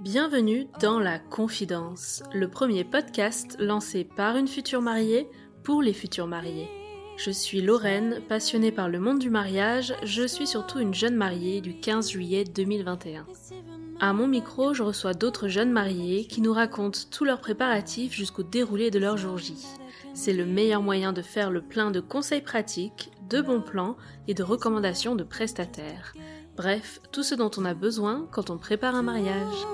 [0.00, 5.30] Bienvenue dans La Confidence, le premier podcast lancé par une future mariée
[5.64, 6.68] pour les futurs mariés.
[7.16, 11.62] Je suis Lorraine, passionnée par le monde du mariage, je suis surtout une jeune mariée
[11.62, 13.26] du 15 juillet 2021.
[13.98, 18.42] À mon micro, je reçois d'autres jeunes mariés qui nous racontent tous leurs préparatifs jusqu'au
[18.42, 19.56] déroulé de leur jour J.
[20.12, 23.96] C'est le meilleur moyen de faire le plein de conseils pratiques, de bons plans
[24.28, 26.14] et de recommandations de prestataires.
[26.56, 29.66] Bref, tout ce dont on a besoin quand on prépare un mariage.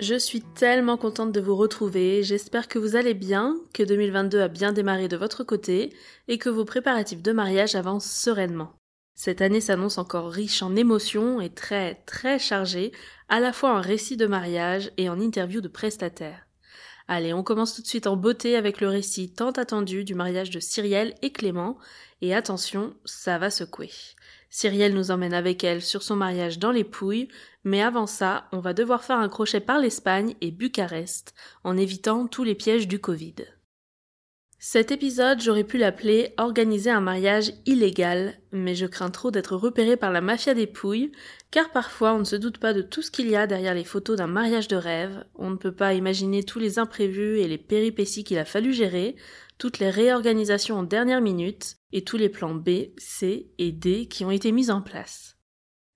[0.00, 4.48] Je suis tellement contente de vous retrouver, j'espère que vous allez bien, que 2022 a
[4.48, 5.92] bien démarré de votre côté
[6.26, 8.81] et que vos préparatifs de mariage avancent sereinement.
[9.14, 12.92] Cette année s'annonce encore riche en émotions et très très chargée,
[13.28, 16.46] à la fois en récits de mariage et en interviews de prestataires.
[17.08, 20.50] Allez, on commence tout de suite en beauté avec le récit tant attendu du mariage
[20.50, 21.76] de Cyrielle et Clément,
[22.20, 23.90] et attention, ça va secouer.
[24.48, 27.28] Cyrielle nous emmène avec elle sur son mariage dans les Pouilles,
[27.64, 32.26] mais avant ça, on va devoir faire un crochet par l'Espagne et Bucarest, en évitant
[32.26, 33.34] tous les pièges du Covid.
[34.64, 39.96] Cet épisode, j'aurais pu l'appeler Organiser un mariage illégal, mais je crains trop d'être repéré
[39.96, 41.10] par la mafia des Pouilles,
[41.50, 43.82] car parfois on ne se doute pas de tout ce qu'il y a derrière les
[43.82, 47.58] photos d'un mariage de rêve, on ne peut pas imaginer tous les imprévus et les
[47.58, 49.16] péripéties qu'il a fallu gérer,
[49.58, 54.24] toutes les réorganisations en dernière minute, et tous les plans B, C et D qui
[54.24, 55.38] ont été mis en place.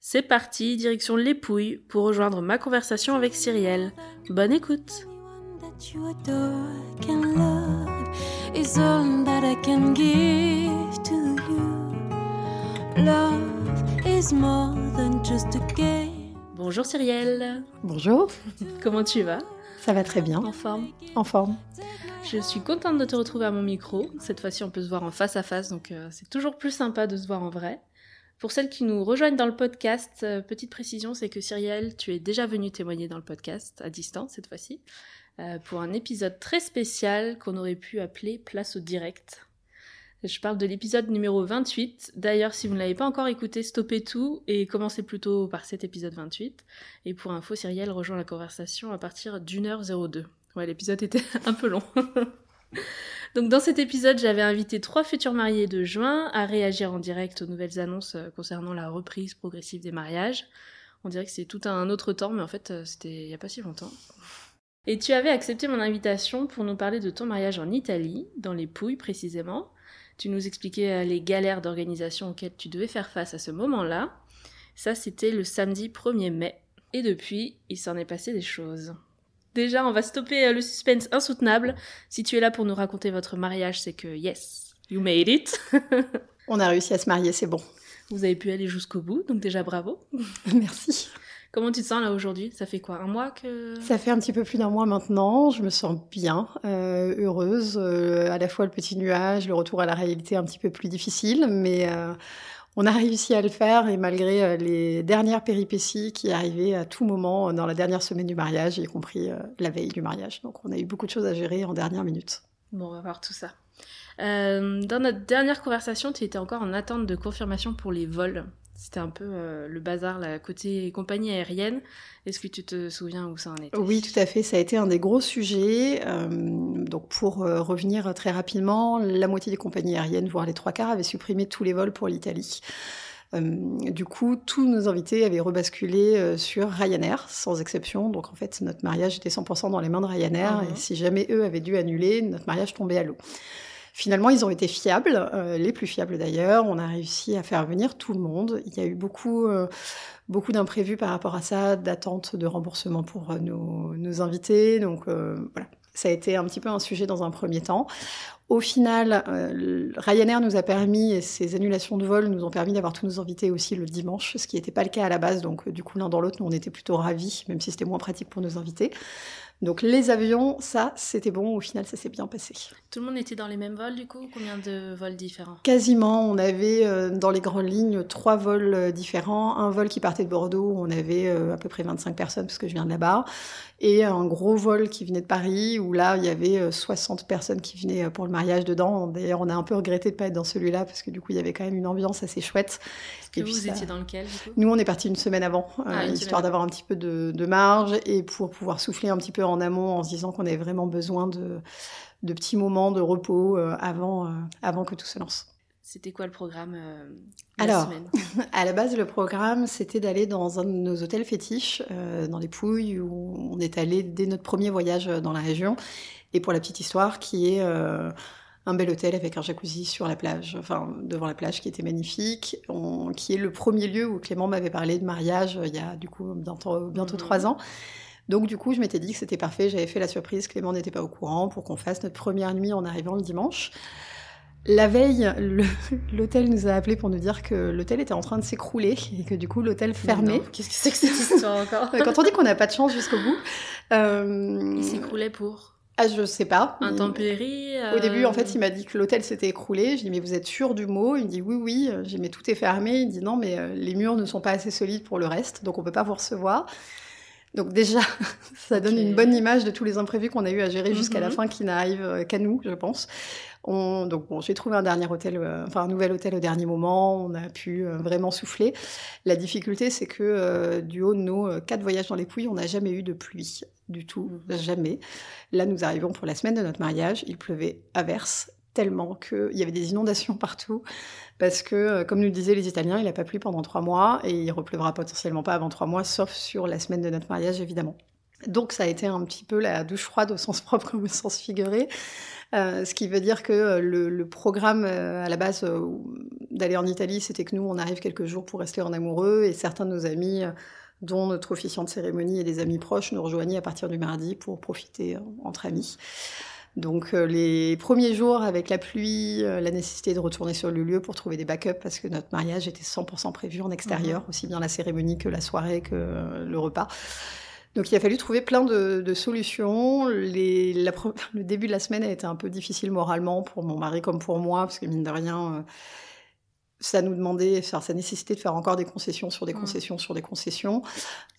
[0.00, 3.92] C'est parti, direction les Pouilles, pour rejoindre ma conversation avec Cyrielle.
[4.28, 5.06] Bonne écoute
[8.57, 13.05] Is all that I can give to you.
[13.05, 16.35] Love is more than just a game.
[16.55, 18.29] Bonjour Cyrielle, Bonjour,
[18.83, 19.41] comment tu vas?
[19.79, 20.89] Ça va très bien, En forme?
[21.15, 21.59] En forme.
[22.25, 24.11] Je suis contente de te retrouver à mon micro.
[24.21, 26.71] Cette fois-ci, on peut se voir en face à face, donc euh, c'est toujours plus
[26.71, 27.83] sympa de se voir en vrai.
[28.38, 32.15] Pour celles qui nous rejoignent dans le podcast, euh, petite précision, c'est que Cyrielle, tu
[32.15, 34.81] es déjà venue témoigner dans le podcast, à distance cette fois-ci,
[35.39, 39.47] euh, pour un épisode très spécial qu'on aurait pu appeler Place au direct.
[40.25, 42.13] Je parle de l'épisode numéro 28.
[42.17, 45.85] D'ailleurs, si vous ne l'avez pas encore écouté, stoppez tout et commencez plutôt par cet
[45.85, 46.65] épisode 28.
[47.05, 50.25] Et pour info, Cyrielle rejoint la conversation à partir d'une heure 02.
[50.57, 51.83] Ouais, l'épisode était un peu long.
[53.35, 57.43] Donc dans cet épisode, j'avais invité trois futurs mariés de juin à réagir en direct
[57.43, 60.47] aux nouvelles annonces euh, concernant la reprise progressive des mariages.
[61.05, 63.35] On dirait que c'est tout un autre temps, mais en fait, euh, c'était il n'y
[63.35, 63.93] a pas si longtemps.
[64.87, 68.53] Et tu avais accepté mon invitation pour nous parler de ton mariage en Italie, dans
[68.53, 69.71] les Pouilles précisément.
[70.17, 74.13] Tu nous expliquais euh, les galères d'organisation auxquelles tu devais faire face à ce moment-là.
[74.75, 76.55] Ça, c'était le samedi 1er mai.
[76.93, 78.95] Et depuis, il s'en est passé des choses.
[79.55, 81.75] Déjà, on va stopper euh, le suspense insoutenable.
[82.09, 85.61] Si tu es là pour nous raconter votre mariage, c'est que yes, you made it.
[86.49, 87.61] On a réussi à se marier, c'est bon.
[88.11, 89.99] Vous avez pu aller jusqu'au bout, donc déjà bravo.
[90.55, 91.09] Merci.
[91.53, 92.53] Comment tu te sens là aujourd'hui?
[92.55, 93.81] Ça fait quoi Un mois que...
[93.81, 97.79] Ça fait un petit peu plus d'un mois maintenant, je me sens bien, euh, heureuse,
[97.81, 100.71] euh, à la fois le petit nuage, le retour à la réalité un petit peu
[100.71, 102.12] plus difficile, mais euh,
[102.77, 107.05] on a réussi à le faire et malgré les dernières péripéties qui arrivaient à tout
[107.05, 110.43] moment dans la dernière semaine du mariage, y compris la veille du mariage.
[110.43, 112.43] Donc on a eu beaucoup de choses à gérer en dernière minute.
[112.73, 113.53] Bon, on va voir tout ça.
[114.21, 118.45] Euh, dans notre dernière conversation, tu étais encore en attente de confirmation pour les vols.
[118.76, 121.81] C'était un peu euh, le bazar, la côté compagnie aérienne.
[122.26, 123.76] Est-ce que tu te souviens où ça en était?
[123.76, 124.42] Oui, tout à fait.
[124.42, 126.03] Ça a été un des gros sujets.
[126.04, 130.72] Euh, donc, pour euh, revenir très rapidement, la moitié des compagnies aériennes, voire les trois
[130.72, 132.60] quarts, avaient supprimé tous les vols pour l'Italie.
[133.32, 138.08] Du coup, tous nos invités avaient rebasculé sur Ryanair, sans exception.
[138.08, 140.62] Donc, en fait, notre mariage était 100% dans les mains de Ryanair.
[140.62, 140.72] Mhm.
[140.72, 143.16] Et si jamais eux avaient dû annuler, notre mariage tombait à l'eau.
[143.99, 146.67] Finalement, ils ont été fiables, euh, les plus fiables d'ailleurs.
[146.67, 148.61] On a réussi à faire venir tout le monde.
[148.67, 149.69] Il y a eu beaucoup, euh,
[150.29, 154.81] beaucoup d'imprévus par rapport à ça, d'attentes de remboursement pour euh, nos, invités.
[154.81, 157.87] Donc voilà, ça a été un petit peu un sujet dans un premier temps.
[158.50, 159.25] Au final,
[159.97, 163.19] Ryanair nous a permis, et ces annulations de vol nous ont permis d'avoir tous nos
[163.19, 165.41] invités aussi le dimanche, ce qui n'était pas le cas à la base.
[165.41, 167.99] Donc du coup, l'un dans l'autre, nous, on était plutôt ravis, même si c'était moins
[167.99, 168.93] pratique pour nos invités.
[169.62, 171.56] Donc les avions, ça, c'était bon.
[171.56, 172.53] Au final, ça s'est bien passé.
[172.91, 174.29] Tout le monde était dans les mêmes vols du coup?
[174.32, 175.56] Combien de vols différents?
[175.62, 179.56] Quasiment, on avait euh, dans les grandes lignes trois vols euh, différents.
[179.56, 182.47] Un vol qui partait de Bordeaux, où on avait euh, à peu près 25 personnes,
[182.47, 183.25] parce que je viens de là-bas.
[183.81, 187.26] Et un gros vol qui venait de Paris, où là, il y avait euh, 60
[187.26, 189.06] personnes qui venaient pour le mariage dedans.
[189.06, 191.20] D'ailleurs, on a un peu regretté de ne pas être dans celui-là, parce que du
[191.23, 192.79] coup, il y avait quand même une ambiance assez chouette.
[193.32, 194.50] Que Et puis vous ça- étiez dans lequel du coup?
[194.56, 197.32] Nous, on est parti une semaine avant, Ah, une histoire d'avoir un petit peu de,
[197.35, 200.46] de marge et pour pouvoir souffler un petit peu en amont en se disant qu'on
[200.46, 201.60] avait vraiment besoin de,
[202.22, 204.32] de petits moments de repos avant,
[204.62, 205.46] avant que tout se lance.
[205.82, 206.76] C'était quoi le programme
[207.58, 207.88] Alors,
[208.52, 211.82] à la base, le programme, c'était d'aller dans un de nos hôtels fétiches,
[212.28, 215.76] dans les Pouilles, où on est allé dès notre premier voyage dans la région.
[216.32, 217.62] Et pour la petite histoire, qui est
[218.66, 221.84] un bel hôtel avec un jacuzzi sur la plage, enfin devant la plage qui était
[221.84, 222.56] magnifique,
[223.16, 225.94] qui est le premier lieu où Clément m'avait parlé de mariage euh, il y a
[225.96, 227.19] du coup bientôt, bientôt mmh.
[227.19, 227.56] trois ans.
[228.28, 230.90] Donc du coup, je m'étais dit que c'était parfait, j'avais fait la surprise, Clément n'était
[230.90, 233.70] pas au courant pour qu'on fasse notre première nuit en arrivant le dimanche.
[234.69, 235.32] La veille,
[236.12, 239.25] l'hôtel nous a appelé pour nous dire que l'hôtel était en train de s'écrouler et
[239.25, 240.43] que du coup l'hôtel fermait.
[240.52, 242.93] Qu'est-ce que c'est que cette histoire encore Quand on dit qu'on n'a pas de chance
[242.93, 243.37] jusqu'au bout.
[243.93, 244.75] Euh...
[244.76, 246.76] Il s'écroulait pour ah, je sais pas.
[246.82, 249.96] Intempéries Au début, en fait, il m'a dit que l'hôtel s'était écroulé.
[249.96, 251.17] Je dis, mais vous êtes sûr du mot?
[251.17, 251.90] Il me dit, oui, oui.
[252.02, 252.99] J'ai mais tout est fermé.
[252.99, 255.64] Il dit, non, mais euh, les murs ne sont pas assez solides pour le reste,
[255.64, 256.67] donc on peut pas vous recevoir.
[257.56, 258.00] Donc déjà,
[258.56, 261.20] ça donne une bonne image de tous les imprévus qu'on a eu à gérer jusqu'à
[261.20, 261.35] la mhm.
[261.35, 263.08] fin, qui n'arrivent euh, qu'à nous, je pense.
[263.64, 266.67] On, donc bon, j'ai trouvé un dernier hôtel, euh, enfin un nouvel hôtel au dernier
[266.67, 267.25] moment.
[267.25, 268.75] On a pu euh, vraiment souffler.
[269.25, 272.67] La difficulté, c'est que du haut de nos quatre voyages dans les Pouilles, on n'a
[272.67, 274.58] jamais eu de pluie du tout, mhm.
[274.58, 275.00] jamais.
[275.53, 277.25] Là, nous arrivons pour la semaine de notre mariage.
[277.26, 280.82] Il pleuvait à verse tellement qu'il y avait des inondations partout.
[281.38, 283.81] Parce que, euh, comme nous le disaient les Italiens, il n'a pas plu pendant trois
[283.81, 287.28] mois et il repleuvra potentiellement pas avant trois mois, sauf sur la semaine de notre
[287.28, 287.96] mariage, évidemment.
[288.46, 291.08] Donc ça a été un petit peu la douche froide au sens propre comme au
[291.08, 291.88] sens figuré.
[292.55, 295.67] Euh, ce qui veut dire que euh, le, programme à la base
[296.50, 299.52] d'aller en Italie, c'était que nous, on arrive quelques jours pour rester en amoureux et
[299.52, 300.43] certains de nos amis,
[301.02, 304.37] dont notre officiant de cérémonie et des amis proches, nous rejoignaient à partir du mardi
[304.37, 305.96] pour profiter entre amis.
[306.76, 310.82] Donc euh, les premiers jours avec la pluie, euh, la nécessité de retourner sur le
[310.82, 314.28] lieu pour trouver des backups parce que notre mariage était 100% prévu en extérieur, mhm.
[314.28, 316.87] aussi bien la cérémonie que la soirée que euh, le repas.
[317.75, 320.06] Donc il a fallu trouver plein de, solutions.
[320.08, 320.75] Les,
[321.34, 324.19] le début de la semaine a été un peu difficile moralement pour mon mari comme
[324.19, 325.64] pour moi parce que mine de rien
[326.78, 329.61] ça nous demandait, ça nécessitait de faire encore des concessions sur des mmh.
[329.61, 330.82] concessions sur des concessions.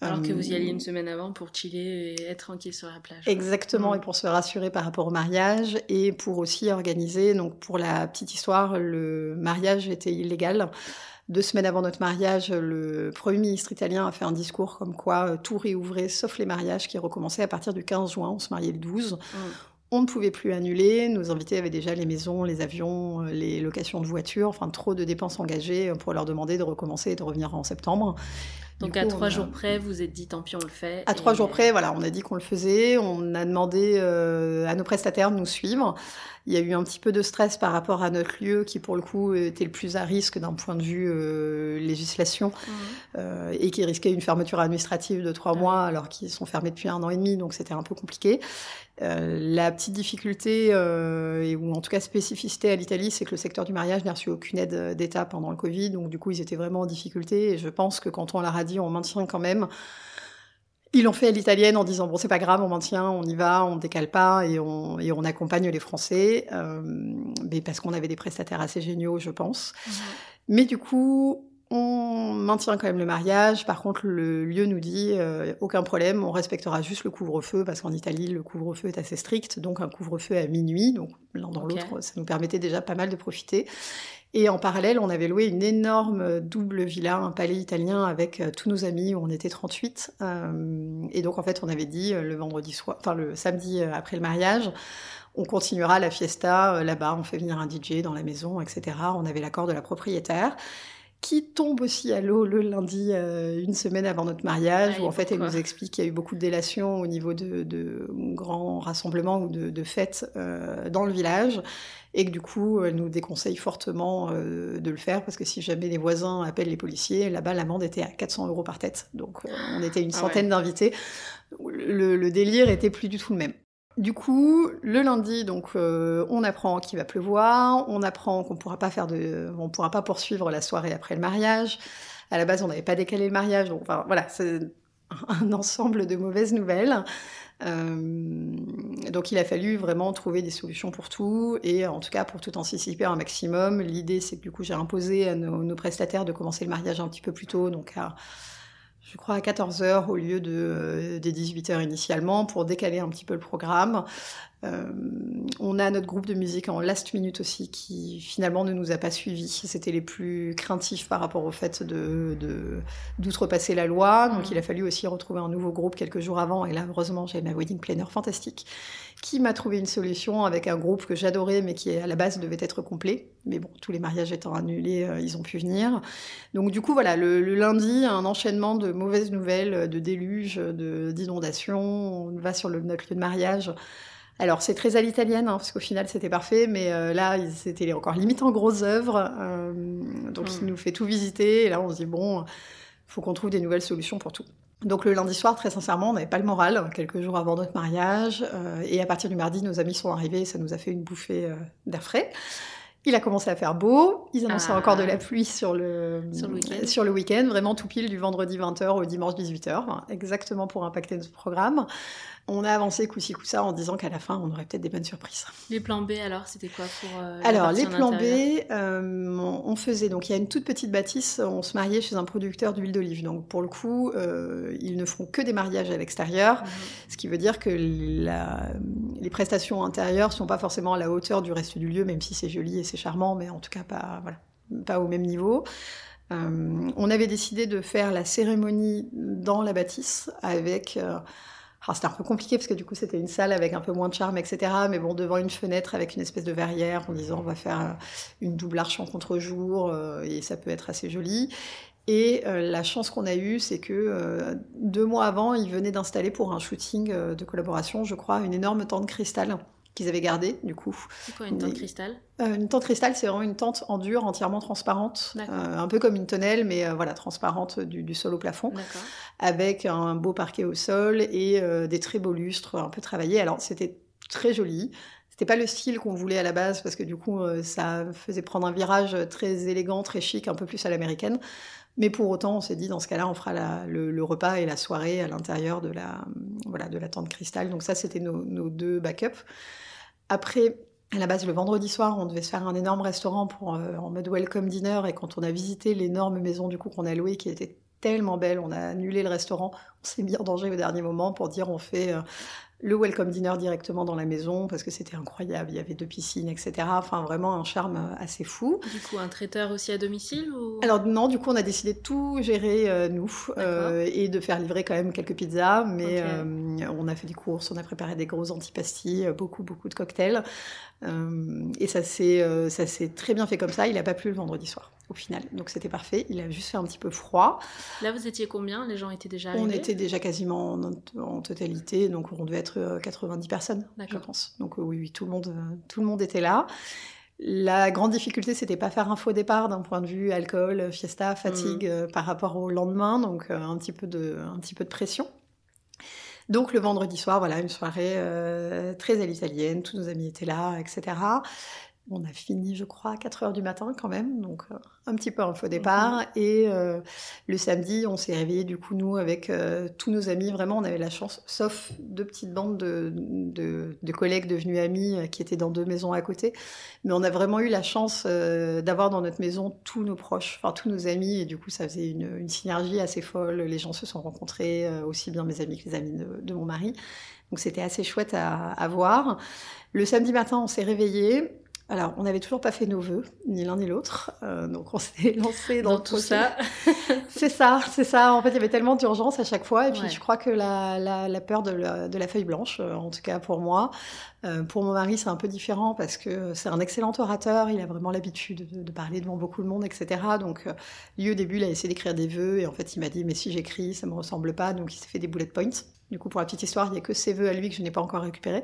[0.01, 2.99] Alors que vous y alliez une semaine avant pour chiller et être tranquille sur la
[2.99, 3.27] plage.
[3.27, 3.97] Exactement, mmh.
[3.97, 7.33] et pour se rassurer par rapport au mariage et pour aussi organiser.
[7.33, 10.71] Donc pour la petite histoire, le mariage était illégal.
[11.29, 15.31] Deux semaines avant notre mariage, le Premier ministre italien a fait un discours comme quoi
[15.31, 18.29] euh, tout réouvrait sauf les mariages qui recommençaient à partir du 15 juin.
[18.29, 19.19] On se mariait le 12.
[19.89, 21.07] On ne pouvait plus annuler.
[21.07, 24.93] Nos invités avaient déjà les maisons, les avions, euh, les locations de voitures, enfin trop
[24.95, 28.15] de dépenses engagées pour leur demander de recommencer et de revenir en septembre.
[28.79, 31.03] Donc à trois jours près, vous êtes dit tant pis, on le fait.
[31.07, 32.97] À trois jours près, voilà, on a dit qu'on le faisait.
[32.97, 35.95] On a demandé euh, à nos prestataires de nous suivre.
[36.47, 38.79] Il y a eu un petit peu de stress par rapport à notre lieu qui,
[38.79, 42.71] pour le coup, était le plus à risque d'un point de vue euh, législation mmh.
[43.17, 46.87] euh, et qui risquait une fermeture administrative de trois mois alors qu'ils sont fermés depuis
[46.87, 48.39] un an et demi, donc c'était un peu compliqué.
[49.01, 53.65] Euh, la petite difficulté, ou en tout cas spécificité à l'Italie, c'est que le secteur
[53.65, 56.55] du mariage n'a reçu aucune aide d'État pendant le Covid, donc du coup ils étaient
[56.55, 57.49] vraiment en difficulté.
[57.51, 59.67] Et je pense que quand on leur a dit on maintient quand même.
[60.93, 63.35] Ils l'ont fait à l'italienne en disant bon c'est pas grave on maintient on y
[63.35, 66.47] va on décale pas et on, et on accompagne les Français.
[66.51, 66.81] Euh,
[67.49, 69.73] mais parce qu'on avait des prestataires assez géniaux je pense.
[70.47, 73.65] Mais du coup on maintient quand même le mariage.
[73.65, 77.81] Par contre, le lieu nous dit euh, aucun problème, on respectera juste le couvre-feu parce
[77.81, 80.93] qu'en Italie, le couvre-feu est assez strict, donc un couvre-feu à minuit.
[80.93, 83.67] Donc l'un dans l'autre, ça nous permettait déjà pas mal de profiter.
[84.33, 88.49] Et en parallèle, on avait loué une énorme double villa, un palais italien avec euh,
[88.55, 90.15] tous nos amis, où on était 38.
[90.21, 94.15] Euh, et donc, en fait, on avait dit le vendredi soir, enfin le samedi après
[94.15, 94.71] le mariage,
[95.35, 98.97] on continuera la fiesta là-bas, on fait venir un DJ dans la maison, etc.
[99.15, 100.55] On avait l'accord de la propriétaire
[101.21, 105.05] qui tombe aussi à l'eau le lundi, euh, une semaine avant notre mariage, ah, où
[105.05, 108.07] en fait elle nous explique qu'il y a eu beaucoup de délations au niveau de,
[108.09, 111.61] grands rassemblements ou de, fêtes euh, dans le village,
[112.13, 115.61] et que du coup elle nous déconseille fortement euh, de le faire, parce que si
[115.61, 119.39] jamais les voisins appellent les policiers, là-bas l'amende était à 400 euros par tête, donc
[119.75, 120.93] on était une ah centaine d'invités.
[121.59, 123.53] le délire était plus du tout le même.
[123.97, 128.77] Du coup, le lundi, donc, euh, on apprend qu'il va pleuvoir, on apprend qu'on pourra
[128.77, 131.79] pas faire de, on pourra pas poursuivre la soirée après le mariage.
[132.29, 134.59] À la base, on n'avait pas décalé le mariage, donc enfin, voilà, c'est
[135.29, 137.03] un ensemble de mauvaises nouvelles.
[137.63, 138.55] Euh,
[139.11, 142.39] donc, il a fallu vraiment trouver des solutions pour tout, et en tout cas pour
[142.39, 143.81] tout anticiper un maximum.
[143.81, 147.07] L'idée, c'est que du coup, j'ai imposé à nos, prestataires de commencer le mariage un
[147.07, 148.15] petit peu plus tôt, donc à
[149.09, 153.23] je crois, à 14h au lieu de, euh, des 18h initialement pour décaler un petit
[153.23, 154.03] peu le programme.
[154.65, 154.91] Euh,
[155.59, 158.97] on a notre groupe de musique en last minute aussi qui finalement ne nous a
[158.97, 159.47] pas suivis.
[159.47, 162.35] C'était les plus craintifs par rapport au fait de,
[163.19, 164.29] d'outrepasser la loi.
[164.29, 166.65] Donc il a fallu aussi retrouver un nouveau groupe quelques jours avant.
[166.65, 168.65] Et là, heureusement, j'ai ma wedding planner fantastique
[169.21, 172.39] qui m'a trouvé une solution avec un groupe que j'adorais mais qui à la base
[172.39, 173.29] devait être complet.
[173.45, 176.01] Mais bon, tous les mariages étant annulés, euh, ils ont pu venir.
[176.53, 182.27] Donc du coup, voilà, le, lundi, un enchaînement de mauvaises nouvelles, de déluges, d'inondations.
[182.27, 183.73] On va sur le, notre lieu de mariage
[184.39, 187.91] alors c'est très à l'italienne, hein, parce qu'au final c'était parfait, mais euh, là c'était
[187.93, 189.73] encore limite en grosse œuvre, euh,
[190.31, 190.67] donc il hmm.
[190.67, 192.45] nous fait tout visiter, et là on se dit bon,
[193.07, 194.45] faut qu'on trouve des nouvelles solutions pour tout.
[194.83, 197.73] Donc le lundi soir, très sincèrement, on n'avait pas le moral, quelques jours avant notre
[197.73, 200.91] mariage, euh, et à partir du mardi, nos amis sont arrivés, ça nous a fait
[200.91, 201.49] une bouffée
[201.87, 202.31] d'air frais.
[203.05, 204.77] Il a commencé à faire beau, ils annonçaient ah.
[204.77, 206.23] encore de la pluie sur le,
[206.83, 211.15] sur le week-end, vraiment tout pile du vendredi 20h au dimanche 18h, exactement pour impacter
[211.15, 211.87] notre programme
[212.47, 214.81] on a avancé coup ci coup ça en disant qu'à la fin on aurait peut-être
[214.81, 215.45] des bonnes surprises.
[215.69, 218.23] Les plans B alors c'était quoi pour euh, Alors les plans B,
[218.71, 222.15] euh, on faisait donc il y a une toute petite bâtisse, on se mariait chez
[222.15, 223.23] un producteur d'huile d'olive.
[223.23, 226.69] Donc pour le coup, euh, ils ne font que des mariages à l'extérieur, mhm.
[227.09, 231.51] ce qui veut dire que les prestations intérieures sont pas forcément à la hauteur du
[231.51, 234.21] reste du lieu, même si c'est joli et c'est charmant, mais en tout cas pas
[234.23, 234.37] voilà,
[234.85, 235.65] pas au même niveau.
[236.29, 240.97] on avait décidé de faire la cérémonie dans la bâtisse avec
[241.93, 244.09] c'était un peu compliqué parce que du coup c'était une salle avec un peu moins
[244.09, 244.71] de charme, etc.
[244.89, 247.81] Mais bon, devant une fenêtre avec une espèce de verrière en disant on va faire
[247.81, 247.93] euh,
[248.41, 251.49] une double arche en contre-jour euh, et ça peut être assez joli.
[252.07, 256.31] Et euh, la chance qu'on a eue, c'est que deux mois avant, ils venaient d'installer
[256.31, 259.57] pour un shooting de collaboration, je crois, une énorme tente cristal
[259.97, 260.95] qu'ils avaient gardé du coup.
[261.25, 264.25] C'est quoi une tente cristal euh, Une tente cristal, c'est vraiment une tente en dur,
[264.25, 268.37] entièrement transparente, euh, un peu comme une tonnelle, mais euh, voilà, transparente du, sol au
[268.37, 268.71] plafond,
[269.39, 273.41] avec un beau parquet au sol et des très beaux lustres un peu travaillés.
[273.41, 273.97] Alors c'était
[274.29, 274.91] très joli.
[275.29, 278.41] C'était pas le style qu'on voulait à la base parce que du coup ça faisait
[278.41, 281.39] prendre un virage très élégant, très chic, un peu plus à l'américaine.
[281.97, 284.77] Mais pour autant, on s'est dit, dans ce cas-là, on fera le, repas et la
[284.77, 286.25] soirée à l'intérieur de la,
[286.67, 287.71] voilà, de la tente cristal.
[287.71, 289.43] Donc ça, c'était nos, nos deux backups.
[290.29, 290.77] Après,
[291.13, 293.95] à la base, le vendredi soir, on devait se faire un énorme restaurant pour, euh,
[293.97, 295.01] en mode welcome dinner.
[295.07, 298.37] Et quand on a visité l'énorme maison du coup qu'on a louée, qui était tellement
[298.37, 299.71] belle, on a annulé le restaurant.
[299.73, 302.21] On s'est mis en danger au dernier moment pour dire on fait euh,
[302.79, 305.71] le welcome dinner directement dans la maison parce que c'était incroyable.
[305.71, 306.73] Il y avait deux piscines, etc.
[306.91, 308.79] Enfin, vraiment un charme assez fou.
[308.93, 310.79] Du coup, un traiteur aussi à domicile ou...
[310.83, 314.39] Alors non, du coup, on a décidé de tout gérer euh, nous euh, et de
[314.39, 315.85] faire livrer quand même quelques pizzas.
[315.85, 316.43] Mais euh,
[316.97, 320.43] on a fait des courses, on a préparé des gros antipastis, beaucoup, beaucoup de cocktails.
[321.03, 323.87] Et ça s'est, ça s'est très bien fait comme ça.
[323.87, 325.43] Il n'a pas plu le vendredi soir au final.
[325.53, 326.25] Donc c'était parfait.
[326.29, 327.59] Il a juste fait un petit peu froid.
[328.01, 328.85] Là, vous étiez combien?
[328.87, 329.65] Les gens étaient déjà arrivés?
[329.65, 330.79] On était déjà quasiment
[331.17, 334.55] en, totalité, donc on devait être 90 euh, personnes, je pense.
[334.59, 336.67] Donc euh, oui, oui, tout le monde, euh, tout le monde était là.
[337.39, 341.35] La grande difficulté, c'était pas faire un faux départ d'un point de vue alcool, fiesta,
[341.35, 342.11] fatigue mm.
[342.11, 345.27] par rapport au lendemain, donc un petit peu de, un petit peu de pression.
[346.49, 348.15] Donc le vendredi soir, voilà, une soirée
[348.97, 351.15] très à l'italienne, tous nos amis étaient là, etc.
[352.09, 354.75] On a fini, je crois, à 4 heures du matin quand même, donc euh,
[355.07, 356.19] un petit peu un faux départ.
[356.19, 356.25] Mhm.
[356.37, 357.01] Et euh,
[357.47, 360.49] le samedi, on s'est réveillé du coup, nous, avec euh, tous nos amis.
[360.51, 363.11] Vraiment, on avait la chance, sauf deux petites bandes de,
[364.01, 366.53] de, collègues devenus amis qui étaient dans deux maisons à côté.
[367.03, 370.71] Mais on a vraiment eu la chance d'avoir dans notre maison tous nos proches, enfin
[370.71, 371.41] tous nos amis.
[371.41, 373.61] Et du coup, ça faisait une, synergie assez folle.
[373.63, 376.93] Les gens se sont rencontrés, aussi bien mes amis que les amis de, mon mari.
[377.51, 379.37] Donc c'était assez chouette à, à voir.
[379.91, 381.51] Le samedi matin, on s'est réveillé.
[381.89, 384.99] Alors, on n'avait toujours pas fait nos vœux, ni l'un ni l'autre, euh, donc on
[384.99, 386.57] s'est lancé dans, tout ça.
[387.29, 388.33] c'est ça, c'est ça.
[388.33, 390.49] En fait, il y avait tellement d'urgence à chaque fois, et puis je crois que
[390.49, 393.91] la, peur de la, feuille blanche, euh, en tout cas pour moi,
[394.43, 397.79] euh, pour mon mari, c'est un peu différent parce que c'est un excellent orateur, il
[397.79, 400.19] a vraiment l'habitude de, parler devant beaucoup de monde, etc.
[400.41, 400.67] Donc,
[401.17, 403.23] lui au début, il a essayé d'écrire des vœux, et en fait, il m'a dit
[403.23, 405.69] mais si j'écris, ça me ressemble pas, donc il s'est fait des bullet points.
[406.11, 407.75] Du coup, pour la petite histoire, il n'y a que ses vœux à lui que
[407.75, 408.63] je n'ai pas encore récupérés.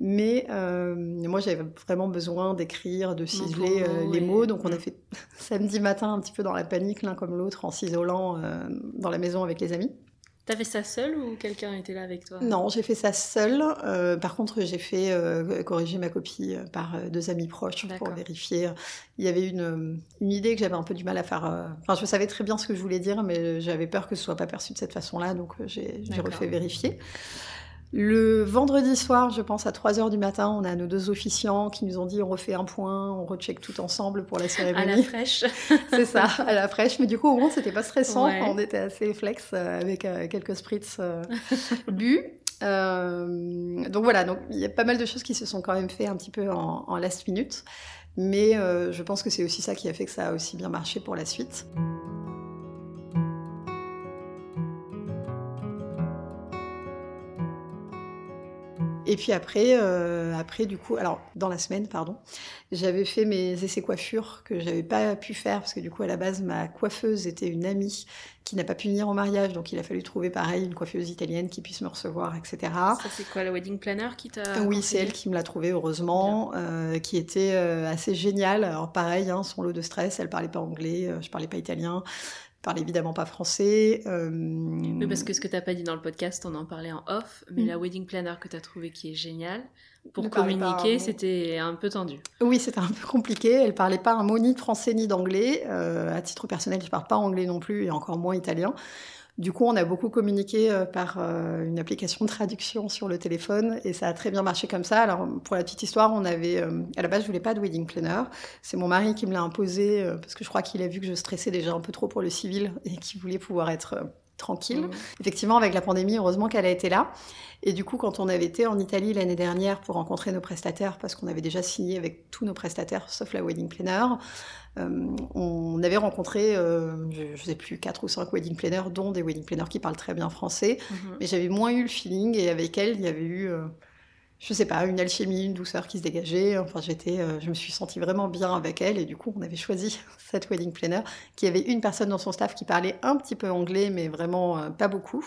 [0.00, 4.46] Mais euh, moi, j'avais vraiment besoin d'écrire, de ciseler euh, les mots.
[4.46, 4.80] Donc, on a mm.
[4.80, 4.96] fait
[5.38, 9.10] samedi matin un petit peu dans la panique, l'un comme l'autre, en s'isolant euh, dans
[9.10, 9.92] la maison avec les amis.
[10.46, 12.38] T'as fait ça seule ou quelqu'un était là avec toi?
[12.42, 13.64] Non, j'ai fait ça seule.
[14.20, 15.10] par contre, j'ai fait
[15.64, 18.68] corriger ma copie par deux amis proches pour vérifier.
[19.16, 21.44] Il y avait une, une idée que j'avais un peu du mal à faire.
[21.80, 24.22] Enfin, je savais très bien ce que je voulais dire, mais j'avais peur que ce
[24.22, 26.98] soit pas perçu de cette façon-là, donc j'ai refait vérifier.
[27.96, 31.70] Le vendredi soir, je pense à 3 h du matin, on a nos deux officiants
[31.70, 34.92] qui nous ont dit on refait un point, on recheck tout ensemble pour la cérémonie.
[34.92, 35.44] À la fraîche.
[35.90, 36.98] c'est ça, à la fraîche.
[36.98, 38.28] Mais du coup, au moins, c'était pas stressant.
[38.48, 41.22] On était assez flex euh, avec euh, quelques spritz euh,
[41.88, 42.20] bu.
[42.64, 45.74] Euh, donc voilà, donc il y a pas mal de choses qui se sont quand
[45.74, 47.64] même fait un petit peu en, en last minute,
[48.16, 50.56] mais euh, je pense que c'est aussi ça qui a fait que ça a aussi
[50.56, 51.66] bien marché pour la suite.
[59.06, 62.16] Et puis après, euh, après du coup, alors dans la semaine, pardon,
[62.72, 66.06] j'avais fait mes essais coiffure que j'avais pas pu faire parce que du coup à
[66.06, 68.06] la base ma coiffeuse était une amie
[68.44, 71.08] qui n'a pas pu venir au mariage, donc il a fallu trouver pareil une coiffeuse
[71.08, 72.58] italienne qui puisse me recevoir, etc.
[72.72, 75.70] Ça c'est quoi la wedding planner qui t'a Oui, c'est elle qui me l'a trouvé
[75.70, 78.64] heureusement, euh, qui était euh, assez géniale.
[78.64, 81.56] Alors pareil, hein, son lot de stress, elle parlait pas anglais, euh, je parlais pas
[81.56, 82.04] italien
[82.64, 84.02] parle évidemment pas français.
[84.06, 84.30] Euh...
[84.30, 86.92] Oui, parce que ce que tu n'as pas dit dans le podcast, on en parlait
[86.92, 87.68] en off, mais Mm.
[87.68, 89.62] la wedding planner que tu as trouvé qui est géniale,
[90.12, 92.20] pour Ne communiquer, c'était un peu tendu.
[92.42, 93.52] Oui, c'était un peu compliqué.
[93.52, 95.64] Elle parlait pas un mot ni de français ni d'anglais.
[95.66, 98.74] Euh, à titre personnel, je parle pas anglais non plus et encore moins italien.
[99.36, 103.18] Du coup, on a beaucoup communiqué euh, par euh, une application de traduction sur le
[103.18, 105.00] téléphone et ça a très bien marché comme ça.
[105.02, 107.60] Alors, pour la petite histoire, on avait, euh, à la base, je voulais pas de
[107.60, 108.22] wedding planner.
[108.62, 111.06] C'est mon mari qui me l'a imposé parce que je crois qu'il a vu que
[111.06, 114.82] je stressais déjà un peu trop pour le civil et qu'il voulait pouvoir être tranquille.
[114.82, 114.90] Mm.
[115.20, 117.12] Effectivement, avec la pandémie, heureusement qu'elle a été là.
[117.62, 120.98] Et du coup, quand on avait été en Italie l'année dernière pour rencontrer nos prestataires,
[120.98, 124.04] parce qu'on avait déjà signé avec tous nos prestataires, sauf la wedding planner,
[124.78, 129.12] euh, on avait rencontré, euh, je ne sais plus, quatre ou cinq wedding planners, dont
[129.12, 130.78] des wedding planners qui parlent très bien français.
[130.90, 131.16] Mhm.
[131.20, 133.64] Mais j'avais moins eu le feeling, et avec elle, il y avait eu, euh,
[134.46, 136.58] je sais pas, une alchimie, une douceur qui se dégageait.
[136.58, 139.40] Enfin, j'étais, euh, je me suis sentie vraiment bien avec elle, et du coup, on
[139.40, 139.98] avait choisi
[140.30, 141.00] cette wedding planner,
[141.34, 144.58] qui avait une personne dans son staff qui parlait un petit peu anglais, mais vraiment
[144.58, 145.24] euh, pas beaucoup.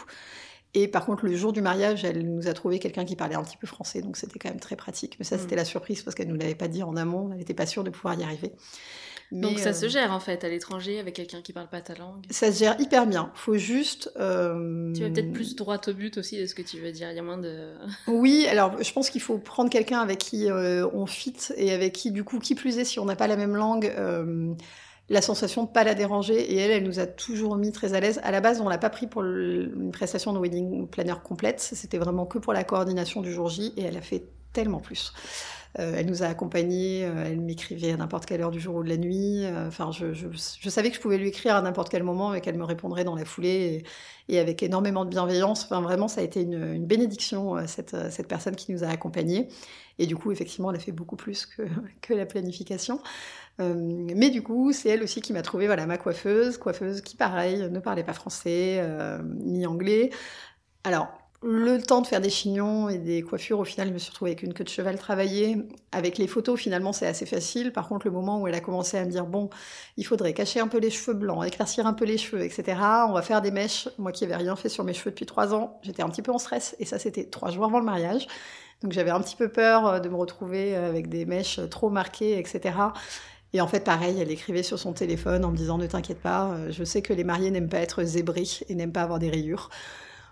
[0.75, 3.43] Et par contre, le jour du mariage, elle nous a trouvé quelqu'un qui parlait un
[3.43, 5.15] petit peu français, donc c'était quand même très pratique.
[5.17, 5.39] Mais ça, Mm.
[5.39, 7.83] c'était la surprise parce qu'elle nous l'avait pas dit en amont, elle n'était pas sûre
[7.83, 8.53] de pouvoir y arriver.
[9.31, 11.95] Donc ça euh, se gère en fait à l'étranger avec quelqu'un qui parle pas ta
[11.95, 12.25] langue.
[12.29, 13.31] Ça se gère hyper bien.
[13.35, 14.11] Faut juste.
[14.19, 17.09] euh, Tu vas peut-être plus droit au but aussi de ce que tu veux dire?
[17.11, 17.73] Il y a moins de.
[18.07, 21.93] Oui, alors je pense qu'il faut prendre quelqu'un avec qui euh, on fit et avec
[21.93, 23.91] qui, du coup, qui plus est, si on n'a pas la même langue,
[25.09, 26.39] la sensation de pas la déranger.
[26.53, 28.19] Et elle, elle nous a toujours mis très à l'aise.
[28.23, 31.59] À la base, on l'a pas pris pour le- une prestation de wedding planner complète.
[31.61, 35.13] C'était vraiment que pour la coordination du jour J et elle a fait tellement plus.
[35.79, 38.83] Euh, elle nous a accompagnés, euh, elle m'écrivait à n'importe quelle heure du jour ou
[38.83, 39.45] de la nuit.
[39.45, 42.57] Euh, Enfin, je, savais que je pouvais lui écrire à n'importe quel moment et qu'elle
[42.57, 43.83] me répondrait dans la foulée
[44.27, 45.65] et, avec énormément de bienveillance.
[45.65, 47.95] Enfin, vraiment, ça a été une, bénédiction, cette,
[48.27, 49.49] personne qui nous a accompagnés.
[49.99, 52.99] Et du coup, effectivement, elle a fait beaucoup plus que, la planification.
[53.59, 57.69] Mais du coup, c'est elle aussi qui m'a trouvé voilà, ma coiffeuse, coiffeuse qui, pareil,
[57.69, 58.81] ne parlait pas français
[59.39, 60.11] ni anglais.
[60.83, 61.07] Alors,
[61.43, 64.31] le temps de faire des chignons et des coiffures, au final, je me suis retrouvée
[64.31, 65.57] avec une queue de cheval travaillée.
[65.91, 67.71] Avec les photos, finalement, c'est assez facile.
[67.71, 69.49] Par contre, le moment où elle a commencé à me dire, bon,
[69.97, 72.79] il faudrait cacher un peu les cheveux blancs, éclaircir un peu les cheveux, etc.
[73.07, 73.87] On va faire des mèches.
[73.99, 76.31] Moi qui n'avais rien fait sur mes cheveux depuis trois ans, j'étais un petit peu
[76.31, 76.75] en stress.
[76.79, 78.27] Et ça, c'était trois jours avant le mariage.
[78.81, 82.39] Donc j'avais un petit peu peur euh, de me retrouver avec des mèches trop marquées,
[82.39, 82.73] etc.
[83.53, 86.49] Et en fait, pareil, elle écrivait sur son téléphone en me disant, ne t'inquiète pas,
[86.49, 89.29] euh, je sais que les mariés n'aiment pas être zébrés et n'aiment pas avoir des
[89.29, 89.69] rayures.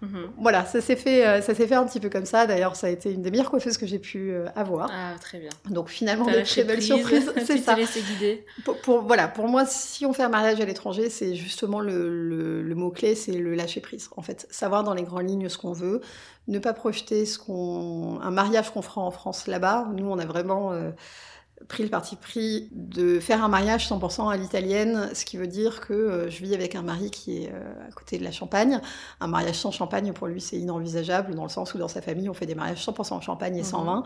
[0.01, 0.29] Mhm.
[0.39, 2.45] Voilà, ça s'est fait, euh, ça s'est fait un petit peu comme ça.
[2.45, 4.89] D'ailleurs, ça a été une des meilleures coiffeuses que j'ai pu euh, avoir.
[4.93, 5.49] Ah, très bien.
[5.69, 7.75] Donc finalement, des très belles prise, surprises, c'est ça.
[7.75, 8.45] laissé guider.
[8.65, 12.09] Pour, pour- voilà, pour moi, si on fait un mariage à l'étranger, c'est justement le,
[12.09, 14.09] le- le mot-clé, c'est le lâcher prise.
[14.17, 16.01] En fait, savoir dans les grandes lignes ce qu'on veut,
[16.47, 19.87] ne pas projeter ce qu'on, un mariage qu'on fera en France là-bas.
[19.95, 20.91] Nous, on a vraiment euh,
[21.67, 25.79] pris le parti pris de faire un mariage 100% à l'italienne, ce qui veut dire
[25.81, 28.81] que euh, je vis avec un mari qui est euh, à côté de la Champagne.
[29.19, 32.29] Un mariage sans champagne, pour lui, c'est inenvisageable, dans le sens où dans sa famille,
[32.29, 33.85] on fait des mariages 100% en champagne et sans Mhm.
[33.85, 34.03] vin.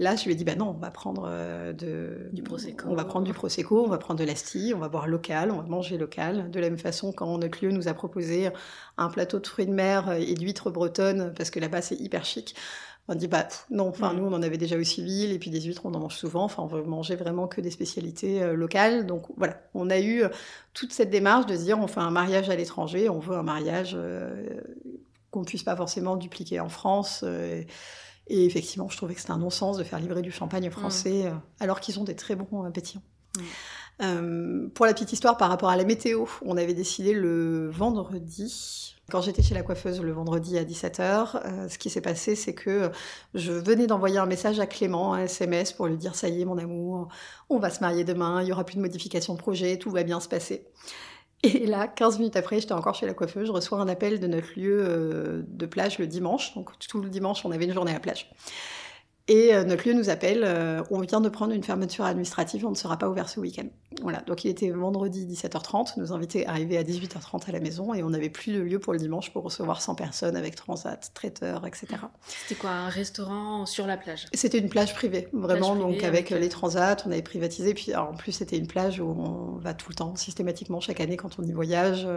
[0.00, 2.28] Là, je lui ai dit, bah non, on va prendre euh, de...
[2.32, 2.86] Du Prosecco.
[2.88, 5.56] On va prendre du Prosecco, on va prendre de l'Asti, on va boire local, on
[5.56, 6.50] va manger local.
[6.50, 8.50] De la même façon, quand notre lieu nous a proposé
[8.96, 12.54] un plateau de fruits de mer et d'huîtres bretonnes, parce que là-bas, c'est hyper chic,
[13.10, 14.16] on dit, bah pff, non, enfin, Mm.
[14.18, 16.44] nous, on en avait déjà au civil, et puis des huîtres, on en mange souvent,
[16.44, 19.06] enfin, on veut manger vraiment que des spécialités euh, locales.
[19.06, 20.28] Donc voilà, on a eu euh,
[20.74, 23.42] toute cette démarche de se dire, on fait un mariage à l'étranger, on veut un
[23.42, 24.44] mariage euh,
[25.30, 27.22] qu'on puisse pas forcément dupliquer en France.
[27.24, 27.62] euh,
[28.30, 31.30] et effectivement, je trouvais que c'était un non-sens de faire livrer du champagne français, euh,
[31.60, 33.02] alors qu'ils ont des très bons euh, pétillants.
[34.00, 38.94] Euh, pour la petite histoire, par rapport à la météo, on avait décidé le vendredi.
[39.10, 42.54] Quand j'étais chez la coiffeuse le vendredi à 17h, euh, ce qui s'est passé, c'est
[42.54, 42.90] que
[43.34, 46.44] je venais d'envoyer un message à Clément, un SMS, pour lui dire Ça y est,
[46.44, 47.08] mon amour,
[47.48, 50.02] on va se marier demain, il y aura plus de modification de projet, tout va
[50.02, 50.66] bien se passer.
[51.44, 54.26] Et là, 15 minutes après, j'étais encore chez la coiffeuse, je reçois un appel de
[54.26, 56.54] notre lieu euh, de plage le dimanche.
[56.54, 58.30] Donc tout le dimanche, on avait une journée à la plage.
[59.28, 62.70] Et euh, notre lieu nous appelle, euh, on vient de prendre une fermeture administrative, on
[62.70, 63.66] ne sera pas ouvert ce week-end.
[64.02, 68.02] Voilà, donc il était vendredi 17h30, nos invités arrivaient à 18h30 à la maison et
[68.02, 71.66] on n'avait plus de lieu pour le dimanche pour recevoir 100 personnes avec transat, traiteur,
[71.66, 71.86] etc.
[72.26, 74.26] C'était quoi, un restaurant sur la plage?
[74.32, 77.22] C'était une plage privée, vraiment, Plage privée donc avec, avec, euh, les transats, on avait
[77.22, 80.80] privatisé, puis alors, en plus c'était une plage où on va tout le temps, systématiquement,
[80.80, 82.08] chaque année quand on y voyage.